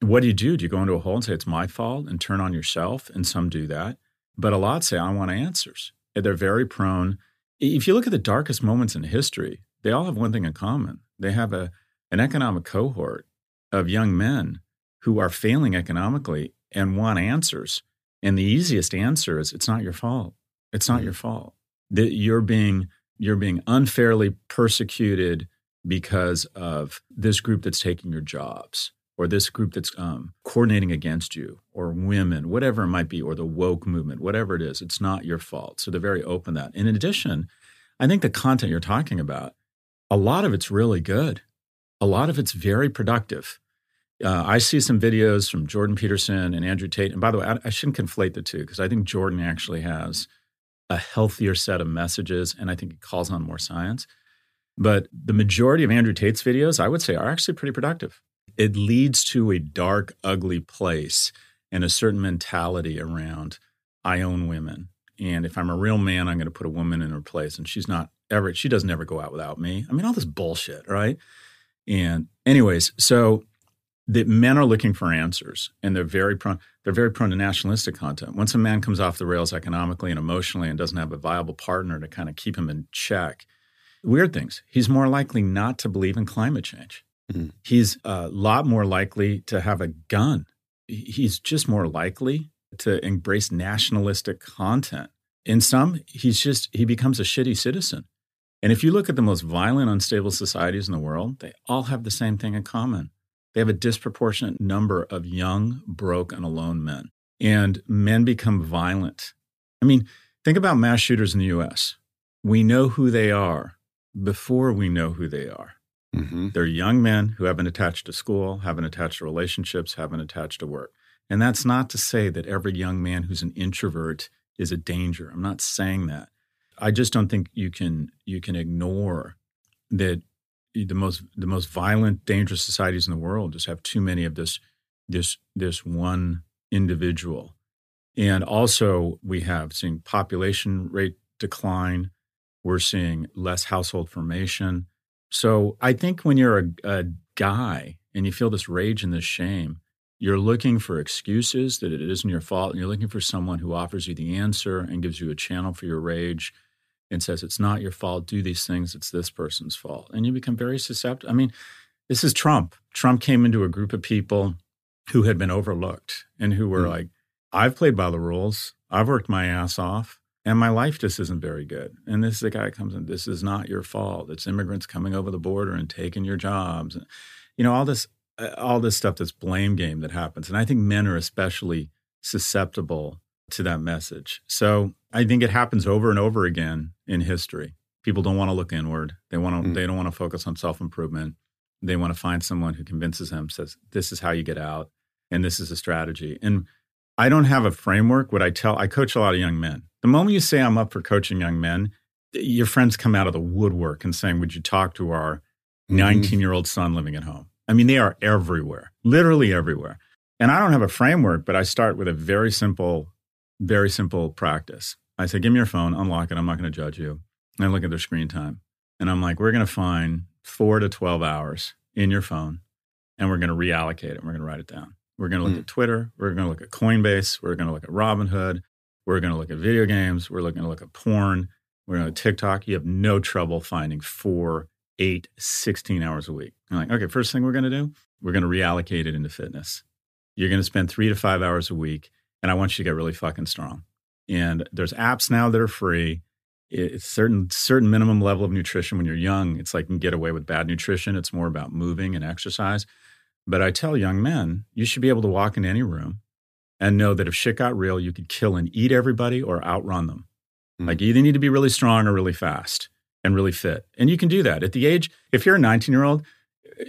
[0.00, 0.56] what do you do?
[0.56, 3.10] Do you go into a hole and say, it's my fault and turn on yourself?
[3.14, 3.96] And some do that.
[4.36, 5.92] But a lot say, I want answers.
[6.14, 7.18] They're very prone.
[7.58, 10.52] If you look at the darkest moments in history, they all have one thing in
[10.52, 11.00] common.
[11.18, 11.70] They have a,
[12.10, 13.26] an economic cohort
[13.72, 14.60] of young men
[15.02, 17.82] who are failing economically and want answers.
[18.22, 20.34] And the easiest answer is, it's not your fault.
[20.72, 21.54] It's not your fault.
[21.90, 22.88] That you're being
[23.18, 25.48] you're being unfairly persecuted
[25.86, 31.34] because of this group that's taking your jobs or this group that's um, coordinating against
[31.34, 35.00] you or women whatever it might be or the woke movement whatever it is it's
[35.00, 37.48] not your fault so they're very open that in addition
[37.98, 39.54] I think the content you're talking about,
[40.10, 41.40] a lot of it's really good.
[42.00, 43.58] A lot of it's very productive.
[44.24, 47.12] Uh, I see some videos from Jordan Peterson and Andrew Tate.
[47.12, 49.82] And by the way, I, I shouldn't conflate the two because I think Jordan actually
[49.82, 50.26] has
[50.88, 54.06] a healthier set of messages and I think it calls on more science.
[54.78, 58.20] But the majority of Andrew Tate's videos, I would say, are actually pretty productive.
[58.56, 61.32] It leads to a dark, ugly place
[61.72, 63.58] and a certain mentality around
[64.04, 64.88] I own women.
[65.18, 67.58] And if I'm a real man, I'm going to put a woman in her place.
[67.58, 69.86] And she's not ever, she doesn't ever go out without me.
[69.88, 71.16] I mean, all this bullshit, right?
[71.88, 73.44] And, anyways, so
[74.08, 77.96] the men are looking for answers and they're very prone they're very prone to nationalistic
[77.96, 78.36] content.
[78.36, 81.54] Once a man comes off the rails economically and emotionally and doesn't have a viable
[81.54, 83.44] partner to kind of keep him in check
[84.04, 84.62] weird things.
[84.70, 87.04] He's more likely not to believe in climate change.
[87.32, 87.48] Mm-hmm.
[87.64, 90.46] he's a lot more likely to have a gun.
[90.86, 95.10] He's just more likely to embrace nationalistic content.
[95.44, 98.04] In some he's just he becomes a shitty citizen
[98.62, 101.84] and if you look at the most violent unstable societies in the world they all
[101.84, 103.10] have the same thing in common
[103.56, 107.10] they have a disproportionate number of young, broke, and alone men.
[107.40, 109.32] And men become violent.
[109.80, 110.06] I mean,
[110.44, 111.96] think about mass shooters in the US.
[112.44, 113.78] We know who they are
[114.22, 115.72] before we know who they are.
[116.14, 116.50] Mm-hmm.
[116.52, 120.66] They're young men who haven't attached to school, haven't attached to relationships, haven't attached to
[120.66, 120.92] work.
[121.30, 124.28] And that's not to say that every young man who's an introvert
[124.58, 125.30] is a danger.
[125.32, 126.28] I'm not saying that.
[126.78, 129.36] I just don't think you can you can ignore
[129.90, 130.22] that
[130.74, 134.34] the most the most violent, dangerous societies in the world just have too many of
[134.34, 134.60] this
[135.08, 137.54] this this one individual.
[138.16, 142.10] And also, we have seeing population rate decline.
[142.64, 144.86] We're seeing less household formation.
[145.30, 147.04] So I think when you're a, a
[147.34, 149.80] guy and you feel this rage and this shame,
[150.18, 153.74] you're looking for excuses that it isn't your fault, and you're looking for someone who
[153.74, 156.54] offers you the answer and gives you a channel for your rage
[157.10, 158.26] and says it's not your fault.
[158.26, 158.94] Do these things.
[158.94, 160.10] It's this person's fault.
[160.12, 161.52] And you become very susceptible i mean
[162.08, 162.76] this is trump.
[162.92, 164.54] Trump came into a group of people
[165.10, 166.90] who had been overlooked and who were mm.
[166.90, 167.08] like
[167.52, 168.74] i've played by the rules.
[168.90, 171.96] I've worked my ass off and my life just isn't very good.
[172.06, 174.30] And this is the guy comes in this is not your fault.
[174.30, 176.94] It's immigrants coming over the border and taking your jobs.
[176.94, 177.06] And
[177.56, 178.06] you know all this
[178.38, 180.48] uh, all this stuff this blame game that happens.
[180.48, 181.90] And i think men are especially
[182.22, 183.20] susceptible
[183.50, 187.74] to that message so I think it happens over and over again in history.
[188.02, 189.16] People don't want to look inward.
[189.30, 189.70] They want to.
[189.70, 189.74] Mm.
[189.74, 191.36] They don't want to focus on self improvement.
[191.80, 194.90] They want to find someone who convinces them, says, "This is how you get out,
[195.30, 196.66] and this is a strategy." And
[197.16, 198.30] I don't have a framework.
[198.30, 199.84] What I tell, I coach a lot of young men.
[200.02, 201.92] The moment you say I'm up for coaching young men,
[202.34, 205.40] your friends come out of the woodwork and saying, "Would you talk to our
[205.88, 206.40] 19 mm-hmm.
[206.40, 209.98] year old son living at home?" I mean, they are everywhere, literally everywhere.
[210.38, 213.08] And I don't have a framework, but I start with a very simple,
[213.60, 214.96] very simple practice.
[215.18, 216.36] I said, give me your phone, unlock it.
[216.36, 217.20] I'm not going to judge you.
[217.58, 218.60] And I look at their screen time.
[219.00, 222.60] And I'm like, we're going to find four to 12 hours in your phone
[223.18, 224.16] and we're going to reallocate it.
[224.18, 224.94] And we're going to write it down.
[225.18, 225.60] We're going to look mm.
[225.60, 226.12] at Twitter.
[226.18, 227.42] We're going to look at Coinbase.
[227.42, 228.60] We're going to look at Robinhood.
[229.06, 230.30] We're going to look at video games.
[230.30, 231.48] We're looking to look at porn.
[231.86, 232.66] We're going to TikTok.
[232.66, 236.54] You have no trouble finding four, eight, 16 hours a week.
[236.70, 239.28] I'm like, okay, first thing we're going to do, we're going to reallocate it into
[239.28, 239.84] fitness.
[240.34, 242.10] You're going to spend three to five hours a week.
[242.42, 243.84] And I want you to get really fucking strong.
[244.28, 246.22] And there's apps now that are free.
[246.68, 249.58] It's certain certain minimum level of nutrition when you're young.
[249.58, 251.16] It's like you can get away with bad nutrition.
[251.16, 252.86] It's more about moving and exercise.
[253.46, 256.20] But I tell young men, you should be able to walk into any room
[256.80, 260.08] and know that if shit got real, you could kill and eat everybody or outrun
[260.08, 260.26] them.
[260.80, 260.88] Mm-hmm.
[260.88, 262.88] Like you either need to be really strong or really fast
[263.22, 263.86] and really fit.
[263.96, 264.62] And you can do that.
[264.62, 266.24] At the age, if you're a 19 year old,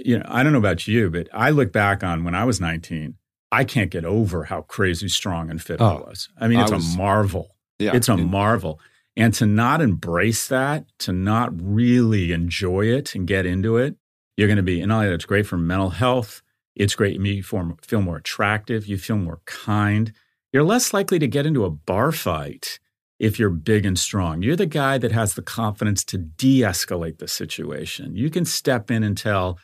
[0.03, 2.59] you know, I don't know about you, but I look back on when I was
[2.59, 3.15] 19
[3.51, 6.29] I can't get over how crazy strong and fit oh, I was.
[6.37, 7.55] I mean, it's I was, a marvel.
[7.79, 8.79] Yeah, it's a and, marvel.
[9.15, 13.95] And to not embrace that, to not really enjoy it and get into it,
[14.35, 16.43] you're going to be, and not only that, it's great for mental health.
[16.75, 17.19] It's great.
[17.19, 18.85] You feel more attractive.
[18.85, 20.13] You feel more kind.
[20.53, 22.79] You're less likely to get into a bar fight
[23.19, 24.43] if you're big and strong.
[24.43, 28.15] You're the guy that has the confidence to de escalate the situation.
[28.15, 29.57] You can step in and tell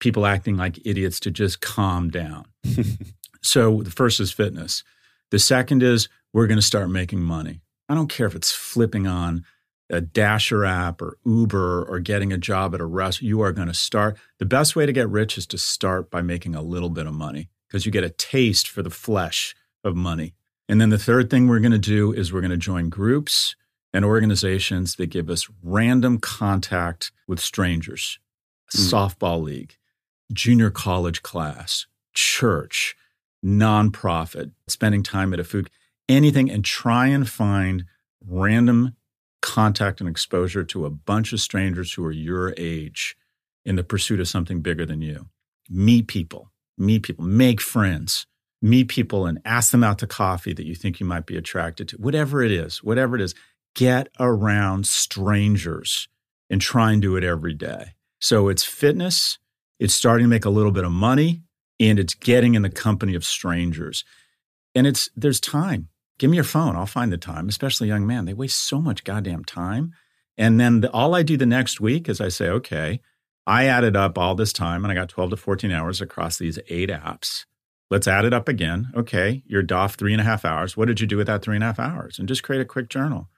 [0.00, 2.44] people acting like idiots to just calm down.
[3.42, 4.84] So the first is fitness.
[5.30, 7.60] The second is we're going to start making money.
[7.88, 9.44] I don't care if it's flipping on
[9.90, 13.28] a Dasher app or Uber or getting a job at a restaurant.
[13.28, 14.18] You are going to start.
[14.38, 17.14] The best way to get rich is to start by making a little bit of
[17.14, 20.34] money because you get a taste for the flesh of money.
[20.68, 23.56] And then the third thing we're going to do is we're going to join groups
[23.94, 28.18] and organizations that give us random contact with strangers,
[28.74, 28.80] mm.
[28.80, 29.76] softball league,
[30.32, 32.94] junior college class, church,
[33.44, 35.70] nonprofit, spending time at a food,
[36.08, 37.84] anything, and try and find
[38.26, 38.96] random
[39.40, 43.16] contact and exposure to a bunch of strangers who are your age
[43.64, 45.28] in the pursuit of something bigger than you.
[45.70, 48.26] Meet people, meet people, make friends,
[48.60, 51.88] meet people and ask them out to coffee that you think you might be attracted
[51.88, 51.96] to.
[51.96, 53.34] Whatever it is, whatever it is,
[53.74, 56.08] get around strangers
[56.50, 57.94] and try and do it every day.
[58.20, 59.38] So it's fitness,
[59.78, 61.42] it's starting to make a little bit of money,
[61.80, 64.04] and it's getting in the company of strangers.
[64.74, 65.88] And it's there's time.
[66.18, 66.76] Give me your phone.
[66.76, 68.24] I'll find the time, especially young man.
[68.24, 69.92] They waste so much goddamn time.
[70.36, 73.00] And then the, all I do the next week is I say, okay,
[73.46, 76.58] I added up all this time and I got 12 to 14 hours across these
[76.68, 77.44] eight apps.
[77.90, 78.88] Let's add it up again.
[78.94, 80.76] Okay, you're doff three and a half hours.
[80.76, 82.18] What did you do with that three and a half hours?
[82.18, 83.28] And just create a quick journal.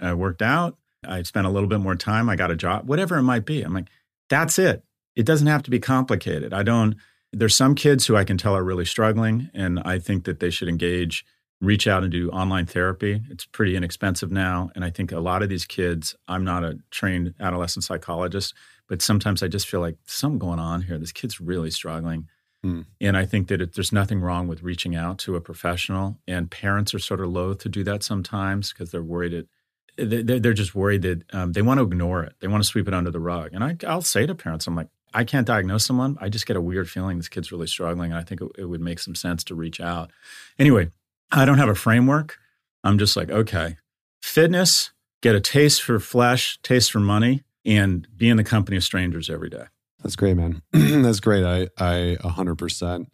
[0.00, 0.78] I worked out.
[1.06, 2.28] I spent a little bit more time.
[2.28, 3.62] I got a job, whatever it might be.
[3.62, 3.88] I'm like,
[4.30, 4.82] that's it.
[5.14, 6.52] It doesn't have to be complicated.
[6.54, 6.96] I don't,
[7.32, 10.50] there's some kids who I can tell are really struggling, and I think that they
[10.50, 11.24] should engage,
[11.60, 13.22] reach out and do online therapy.
[13.30, 14.70] It's pretty inexpensive now.
[14.74, 18.54] And I think a lot of these kids, I'm not a trained adolescent psychologist,
[18.88, 20.98] but sometimes I just feel like something going on here.
[20.98, 22.28] This kid's really struggling.
[22.62, 22.82] Hmm.
[23.00, 26.18] And I think that it, there's nothing wrong with reaching out to a professional.
[26.26, 29.48] And parents are sort of loath to do that sometimes because they're worried it.
[29.96, 32.34] They're just worried that um, they want to ignore it.
[32.38, 33.50] They want to sweep it under the rug.
[33.52, 34.86] And I, I'll say to parents, I'm like,
[35.18, 36.16] I can't diagnose someone.
[36.20, 38.12] I just get a weird feeling this kid's really struggling.
[38.12, 40.12] And I think it, it would make some sense to reach out.
[40.60, 40.92] Anyway,
[41.32, 42.38] I don't have a framework.
[42.84, 43.78] I'm just like, okay,
[44.22, 48.84] fitness, get a taste for flesh, taste for money, and be in the company of
[48.84, 49.64] strangers every day.
[50.04, 50.62] That's great, man.
[50.72, 51.44] That's great.
[51.44, 53.06] I I 100%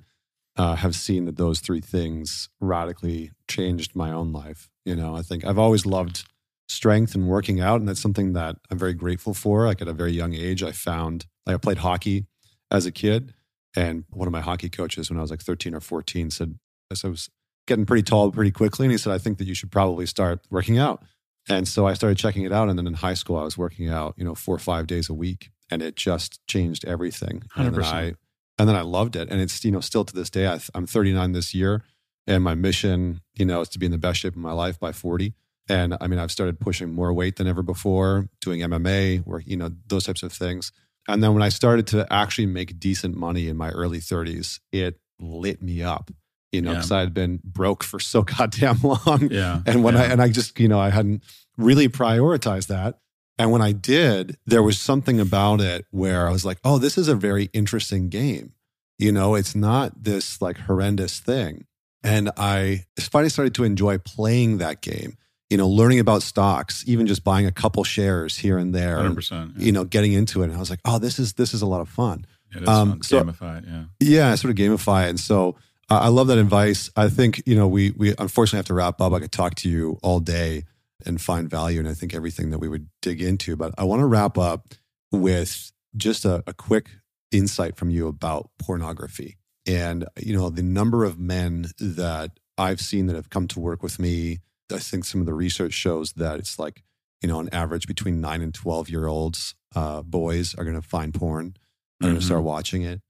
[0.59, 4.69] uh, have seen that those three things radically changed my own life.
[4.85, 6.27] You know, I think I've always loved
[6.69, 9.67] strength and working out, and that's something that I'm very grateful for.
[9.67, 12.27] Like at a very young age, I found like I played hockey
[12.71, 13.35] as a kid,
[13.77, 16.59] and one of my hockey coaches when I was like 13 or 14 said,
[16.91, 17.29] I was
[17.67, 20.41] getting pretty tall pretty quickly, and he said, I think that you should probably start
[20.51, 21.03] working out.
[21.49, 23.89] And so I started checking it out, and then in high school, I was working
[23.89, 27.43] out, you know, four or five days a week and it just changed everything.
[27.57, 27.67] 100%.
[27.67, 28.15] And then I
[28.57, 30.47] and then I loved it, and it's you know still to this day.
[30.47, 31.83] I, I'm 39 this year,
[32.27, 34.79] and my mission, you know, is to be in the best shape of my life
[34.79, 35.35] by 40.
[35.69, 39.57] And I mean, I've started pushing more weight than ever before, doing MMA, work, you
[39.57, 40.73] know, those types of things.
[41.09, 45.01] And then when I started to actually make decent money in my early 30s, it
[45.19, 46.11] lit me up
[46.55, 46.99] you know, because yeah.
[46.99, 49.29] I had been broke for so goddamn long.
[49.31, 49.61] Yeah.
[49.67, 50.03] And when yeah.
[50.03, 51.23] I and I just, you know, I hadn't
[51.59, 53.01] really prioritized that.
[53.37, 56.97] And when I did, there was something about it where I was like, oh, this
[56.97, 58.53] is a very interesting game.
[58.97, 61.67] You know, it's not this like horrendous thing.
[62.05, 65.17] And I finally started to enjoy playing that game,
[65.51, 68.99] you know, learning about stocks, even just buying a couple shares here and there.
[68.99, 69.59] 100%.
[69.59, 69.65] Yeah.
[69.65, 70.47] You know, getting into it.
[70.47, 72.27] And I was like, oh, this is, this is a lot of fun.
[72.55, 73.03] It is um, fun.
[73.03, 73.85] So, gamify it, yeah.
[74.01, 75.11] Yeah, sort of gamify it.
[75.11, 75.57] And so
[75.91, 76.91] uh, I love that advice.
[76.97, 79.13] I think, you know, we, we unfortunately have to wrap up.
[79.13, 80.65] I could talk to you all day
[81.05, 83.57] and find value and I think everything that we would dig into.
[83.57, 84.75] But I want to wrap up
[85.13, 86.89] with just a, a quick
[87.31, 89.37] insight from you about pornography.
[89.67, 93.83] And, you know, the number of men that I've seen that have come to work
[93.83, 94.41] with me,
[94.73, 96.83] I think some of the research shows that it's like,
[97.21, 100.87] you know, on average between nine and 12 year olds, uh, boys are going to
[100.87, 102.07] find porn, are mm-hmm.
[102.07, 103.01] going to start watching it.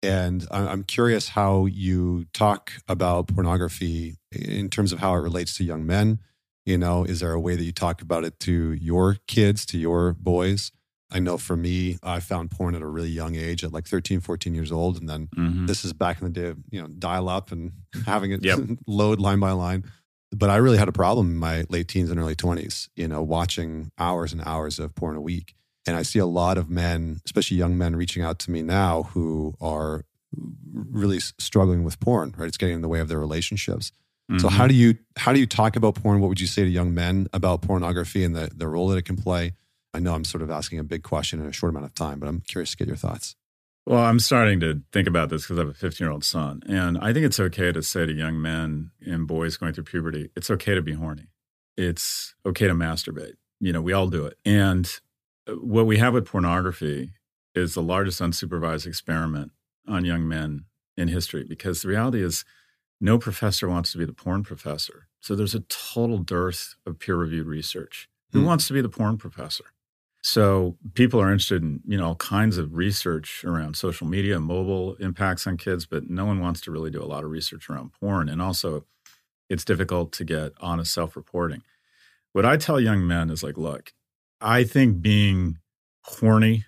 [0.00, 5.64] And I'm curious how you talk about pornography in terms of how it relates to
[5.64, 6.20] young men
[6.68, 9.78] you know, is there a way that you talk about it to your kids, to
[9.78, 10.70] your boys?
[11.10, 14.20] I know for me, I found porn at a really young age, at like 13,
[14.20, 15.00] 14 years old.
[15.00, 15.64] And then mm-hmm.
[15.64, 17.72] this is back in the day of, you know, dial up and
[18.04, 18.58] having it yep.
[18.86, 19.84] load line by line.
[20.30, 23.22] But I really had a problem in my late teens and early 20s, you know,
[23.22, 25.54] watching hours and hours of porn a week.
[25.86, 29.04] And I see a lot of men, especially young men, reaching out to me now
[29.04, 30.04] who are
[30.90, 32.46] really struggling with porn, right?
[32.46, 33.90] It's getting in the way of their relationships.
[34.30, 34.40] Mm-hmm.
[34.40, 36.20] So how do you how do you talk about porn?
[36.20, 39.06] What would you say to young men about pornography and the, the role that it
[39.06, 39.54] can play?
[39.94, 42.18] I know I'm sort of asking a big question in a short amount of time,
[42.18, 43.34] but I'm curious to get your thoughts.
[43.88, 46.60] Well, I'm starting to think about this because I have a 15 year old son.
[46.68, 50.28] And I think it's okay to say to young men and boys going through puberty,
[50.36, 51.28] it's okay to be horny.
[51.74, 53.36] It's okay to masturbate.
[53.60, 54.36] You know, we all do it.
[54.44, 54.86] And
[55.48, 57.14] uh, what we have with pornography
[57.54, 59.52] is the largest unsupervised experiment
[59.86, 60.66] on young men
[60.98, 62.44] in history because the reality is
[63.00, 65.08] no professor wants to be the porn professor.
[65.20, 68.10] So there's a total dearth of peer reviewed research.
[68.32, 68.48] Who mm.
[68.48, 69.64] wants to be the porn professor?
[70.30, 74.94] So people are interested in, you know, all kinds of research around social media, mobile
[74.96, 77.92] impacts on kids, but no one wants to really do a lot of research around
[77.98, 78.28] porn.
[78.28, 78.84] And also
[79.48, 81.62] it's difficult to get honest self-reporting.
[82.34, 83.94] What I tell young men is like, look,
[84.38, 85.60] I think being
[86.02, 86.66] horny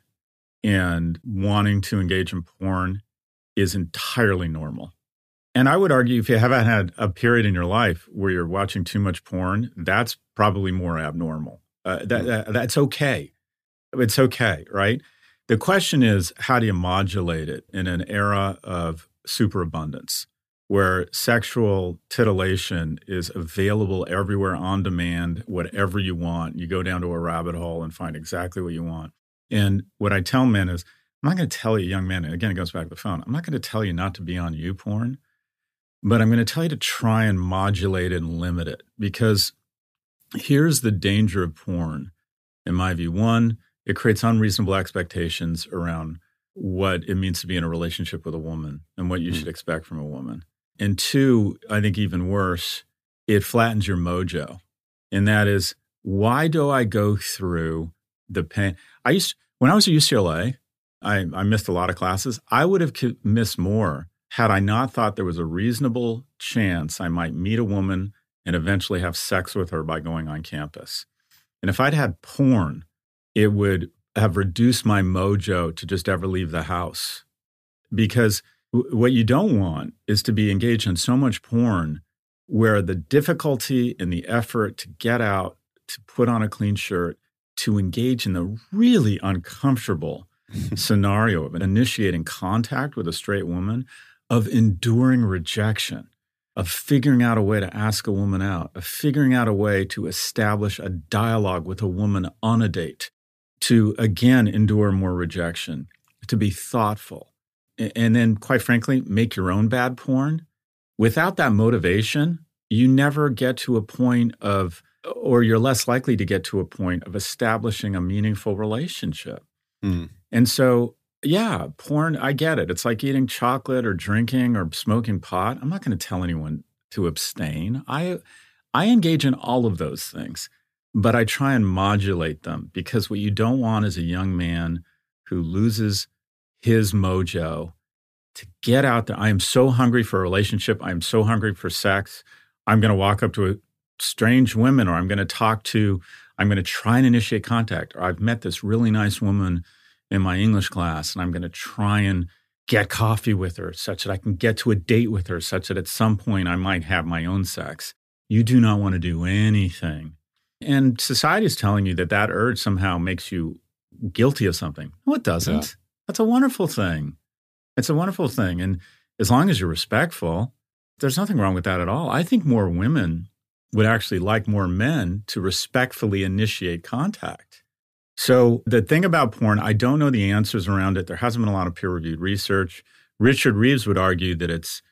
[0.64, 3.02] and wanting to engage in porn
[3.56, 4.94] is entirely normal.
[5.54, 8.46] And I would argue if you haven't had a period in your life where you're
[8.46, 11.60] watching too much porn, that's probably more abnormal.
[11.84, 13.32] Uh, that, that, that's okay.
[13.92, 15.00] It's okay, right?
[15.48, 20.26] The question is, how do you modulate it in an era of superabundance
[20.68, 26.56] where sexual titillation is available everywhere on demand, whatever you want?
[26.56, 29.12] You go down to a rabbit hole and find exactly what you want.
[29.50, 30.84] And what I tell men is,
[31.22, 33.24] I'm not going to tell you, young men, again, it goes back to the phone,
[33.26, 35.16] I'm not going to tell you not to be on YouPorn,
[36.02, 39.52] but I'm going to tell you to try and modulate and limit it because
[40.36, 42.12] here's the danger of porn,
[42.64, 43.10] in my view.
[43.10, 46.18] One, it creates unreasonable expectations around
[46.54, 49.34] what it means to be in a relationship with a woman and what you mm.
[49.34, 50.44] should expect from a woman.
[50.78, 52.84] And two, I think even worse,
[53.26, 54.60] it flattens your mojo.
[55.12, 57.92] And that is, why do I go through
[58.28, 58.76] the pain?
[59.04, 60.56] I used, when I was at UCLA,
[61.02, 62.40] I, I missed a lot of classes.
[62.50, 67.08] I would have missed more had I not thought there was a reasonable chance I
[67.08, 68.12] might meet a woman
[68.46, 71.06] and eventually have sex with her by going on campus.
[71.62, 72.84] And if I'd had porn,
[73.40, 77.24] it would have reduced my mojo to just ever leave the house.
[77.94, 82.02] Because w- what you don't want is to be engaged in so much porn
[82.46, 85.56] where the difficulty and the effort to get out,
[85.88, 87.18] to put on a clean shirt,
[87.56, 90.26] to engage in the really uncomfortable
[90.74, 93.86] scenario of initiating contact with a straight woman,
[94.28, 96.08] of enduring rejection,
[96.56, 99.84] of figuring out a way to ask a woman out, of figuring out a way
[99.84, 103.10] to establish a dialogue with a woman on a date,
[103.62, 105.88] to again endure more rejection,
[106.26, 107.32] to be thoughtful,
[107.78, 110.46] and then, quite frankly, make your own bad porn.
[110.98, 114.82] Without that motivation, you never get to a point of,
[115.16, 119.44] or you're less likely to get to a point of establishing a meaningful relationship.
[119.82, 120.10] Mm.
[120.30, 122.70] And so, yeah, porn, I get it.
[122.70, 125.58] It's like eating chocolate or drinking or smoking pot.
[125.60, 127.82] I'm not going to tell anyone to abstain.
[127.88, 128.18] I
[128.72, 130.48] I engage in all of those things,
[130.94, 134.84] but I try and modulate them because what you don't want is a young man
[135.28, 136.08] who loses
[136.62, 137.72] his mojo
[138.34, 139.18] to get out there.
[139.18, 140.82] I am so hungry for a relationship.
[140.82, 142.24] I am so hungry for sex.
[142.66, 143.54] I'm going to walk up to a
[144.00, 146.00] strange women or I'm going to talk to
[146.38, 149.62] I'm going to try and initiate contact or I've met this really nice woman
[150.10, 152.26] in my English class, and I'm going to try and
[152.66, 155.68] get coffee with her such that I can get to a date with her, such
[155.68, 157.94] that at some point I might have my own sex.
[158.28, 160.16] You do not want to do anything.
[160.60, 163.60] And society is telling you that that urge somehow makes you
[164.12, 164.92] guilty of something.
[165.06, 165.54] No, it doesn't.
[165.54, 165.72] Yeah.
[166.06, 167.16] That's a wonderful thing.
[167.76, 168.60] It's a wonderful thing.
[168.60, 168.80] And
[169.18, 170.52] as long as you're respectful,
[170.98, 172.10] there's nothing wrong with that at all.
[172.10, 173.28] I think more women
[173.72, 177.62] would actually like more men to respectfully initiate contact.
[178.16, 181.06] So the thing about porn, I don't know the answers around it.
[181.06, 182.84] There hasn't been a lot of peer reviewed research.
[183.18, 184.82] Richard Reeves would argue that it's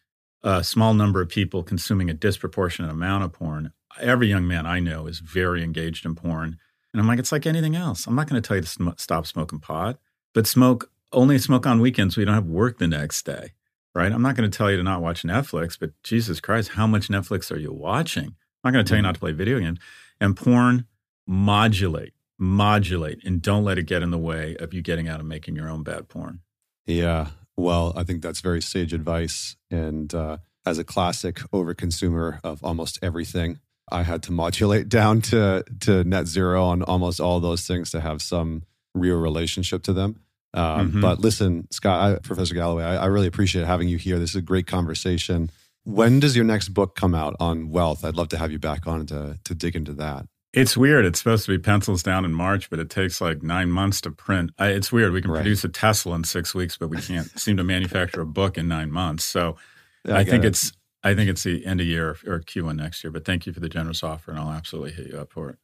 [0.43, 3.73] a small number of people consuming a disproportionate amount of porn.
[4.01, 6.59] Every young man I know is very engaged in porn.
[6.93, 8.07] And I'm like, it's like anything else.
[8.07, 9.99] I'm not going to tell you to sm- stop smoking pot,
[10.35, 13.53] but smoke only smoke on weekends so you don't have work the next day,
[13.95, 14.13] right?
[14.13, 17.09] I'm not going to tell you to not watch Netflix, but Jesus Christ, how much
[17.09, 18.35] Netflix are you watching?
[18.65, 19.79] I'm not going to tell you not to play video games.
[20.21, 20.87] And porn
[21.27, 25.29] modulate modulate and don't let it get in the way of you getting out and
[25.29, 26.41] making your own bad porn.
[26.87, 27.29] Yeah.
[27.57, 29.57] Well, I think that's very sage advice.
[29.71, 33.59] And uh, as a classic overconsumer of almost everything,
[33.91, 38.01] I had to modulate down to to net zero on almost all those things to
[38.01, 38.63] have some
[38.95, 40.21] real relationship to them.
[40.55, 41.01] Um, mm-hmm.
[41.01, 44.19] But listen, Scott, I, Professor Galloway, I, I really appreciate having you here.
[44.19, 45.51] This is a great conversation.
[45.85, 48.05] When does your next book come out on wealth?
[48.05, 50.27] I'd love to have you back on to to dig into that.
[50.55, 51.05] It's weird.
[51.05, 54.11] It's supposed to be pencils down in March, but it takes like nine months to
[54.11, 54.51] print.
[54.59, 55.13] I, it's weird.
[55.13, 55.43] We can right.
[55.43, 58.67] produce a Tesla in six weeks, but we can't seem to manufacture a book in
[58.67, 59.25] nine months.
[59.25, 59.57] So
[60.07, 60.49] I, I think it.
[60.49, 60.73] it's
[61.03, 63.11] I think it's the end of year or Q1 next year.
[63.11, 65.59] But thank you for the generous offer, and I'll absolutely hit you up for it.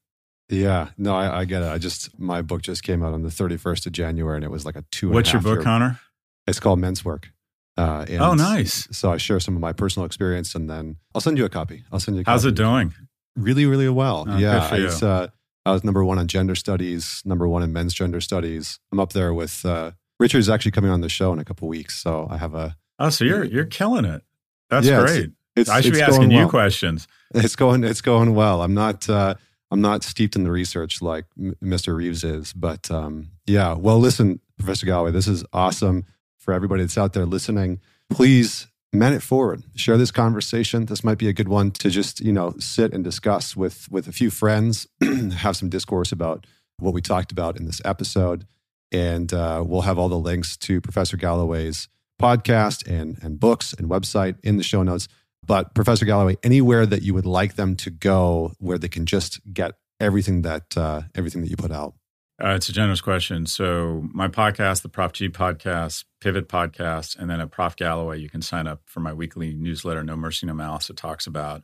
[0.48, 1.68] Yeah, no, I, I get it.
[1.68, 4.50] I just my book just came out on the thirty first of January, and it
[4.50, 5.10] was like a two.
[5.10, 5.62] What's your book, year.
[5.62, 6.00] Connor?
[6.46, 7.30] It's called Men's Work.
[7.76, 8.86] Uh, oh, nice.
[8.96, 11.84] So I share some of my personal experience, and then I'll send you a copy.
[11.90, 12.20] I'll send you.
[12.20, 12.32] A copy.
[12.32, 12.94] How's it doing?
[13.36, 14.26] Really, really well.
[14.28, 15.02] Oh, yeah, it's.
[15.02, 15.28] Uh,
[15.66, 18.78] I was number one on gender studies, number one in men's gender studies.
[18.92, 21.98] I'm up there with uh, Richard's actually coming on the show in a couple weeks,
[21.98, 22.76] so I have a.
[22.98, 24.22] Oh, so you're you're killing it.
[24.70, 25.30] That's yeah, great.
[25.56, 27.06] It's, it's, I should be asking you questions.
[27.34, 28.62] It's going it's going well.
[28.62, 29.34] I'm not uh,
[29.70, 31.96] I'm not steeped in the research like Mr.
[31.96, 33.74] Reeves is, but um, yeah.
[33.74, 36.04] Well, listen, Professor Galloway, this is awesome
[36.38, 37.80] for everybody that's out there listening.
[38.10, 42.20] Please men it forward share this conversation this might be a good one to just
[42.20, 44.86] you know sit and discuss with with a few friends
[45.36, 46.46] have some discourse about
[46.78, 48.46] what we talked about in this episode
[48.92, 51.88] and uh, we'll have all the links to professor galloway's
[52.20, 55.08] podcast and and books and website in the show notes
[55.46, 59.40] but professor galloway anywhere that you would like them to go where they can just
[59.52, 61.94] get everything that uh, everything that you put out?
[62.42, 63.46] Uh, it's a generous question.
[63.46, 68.28] So my podcast, the Prof G podcast, Pivot podcast, and then at Prof Galloway, you
[68.28, 70.90] can sign up for my weekly newsletter, No Mercy, No Malice.
[70.90, 71.62] It talks about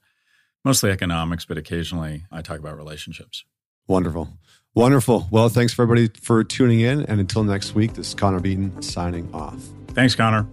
[0.64, 3.44] mostly economics, but occasionally I talk about relationships.
[3.88, 4.28] Wonderful.
[4.72, 5.26] Wonderful.
[5.32, 7.04] Well, thanks for everybody for tuning in.
[7.06, 9.79] And until next week, this is Connor Beaton signing off.
[9.94, 10.46] Thanks, Connor.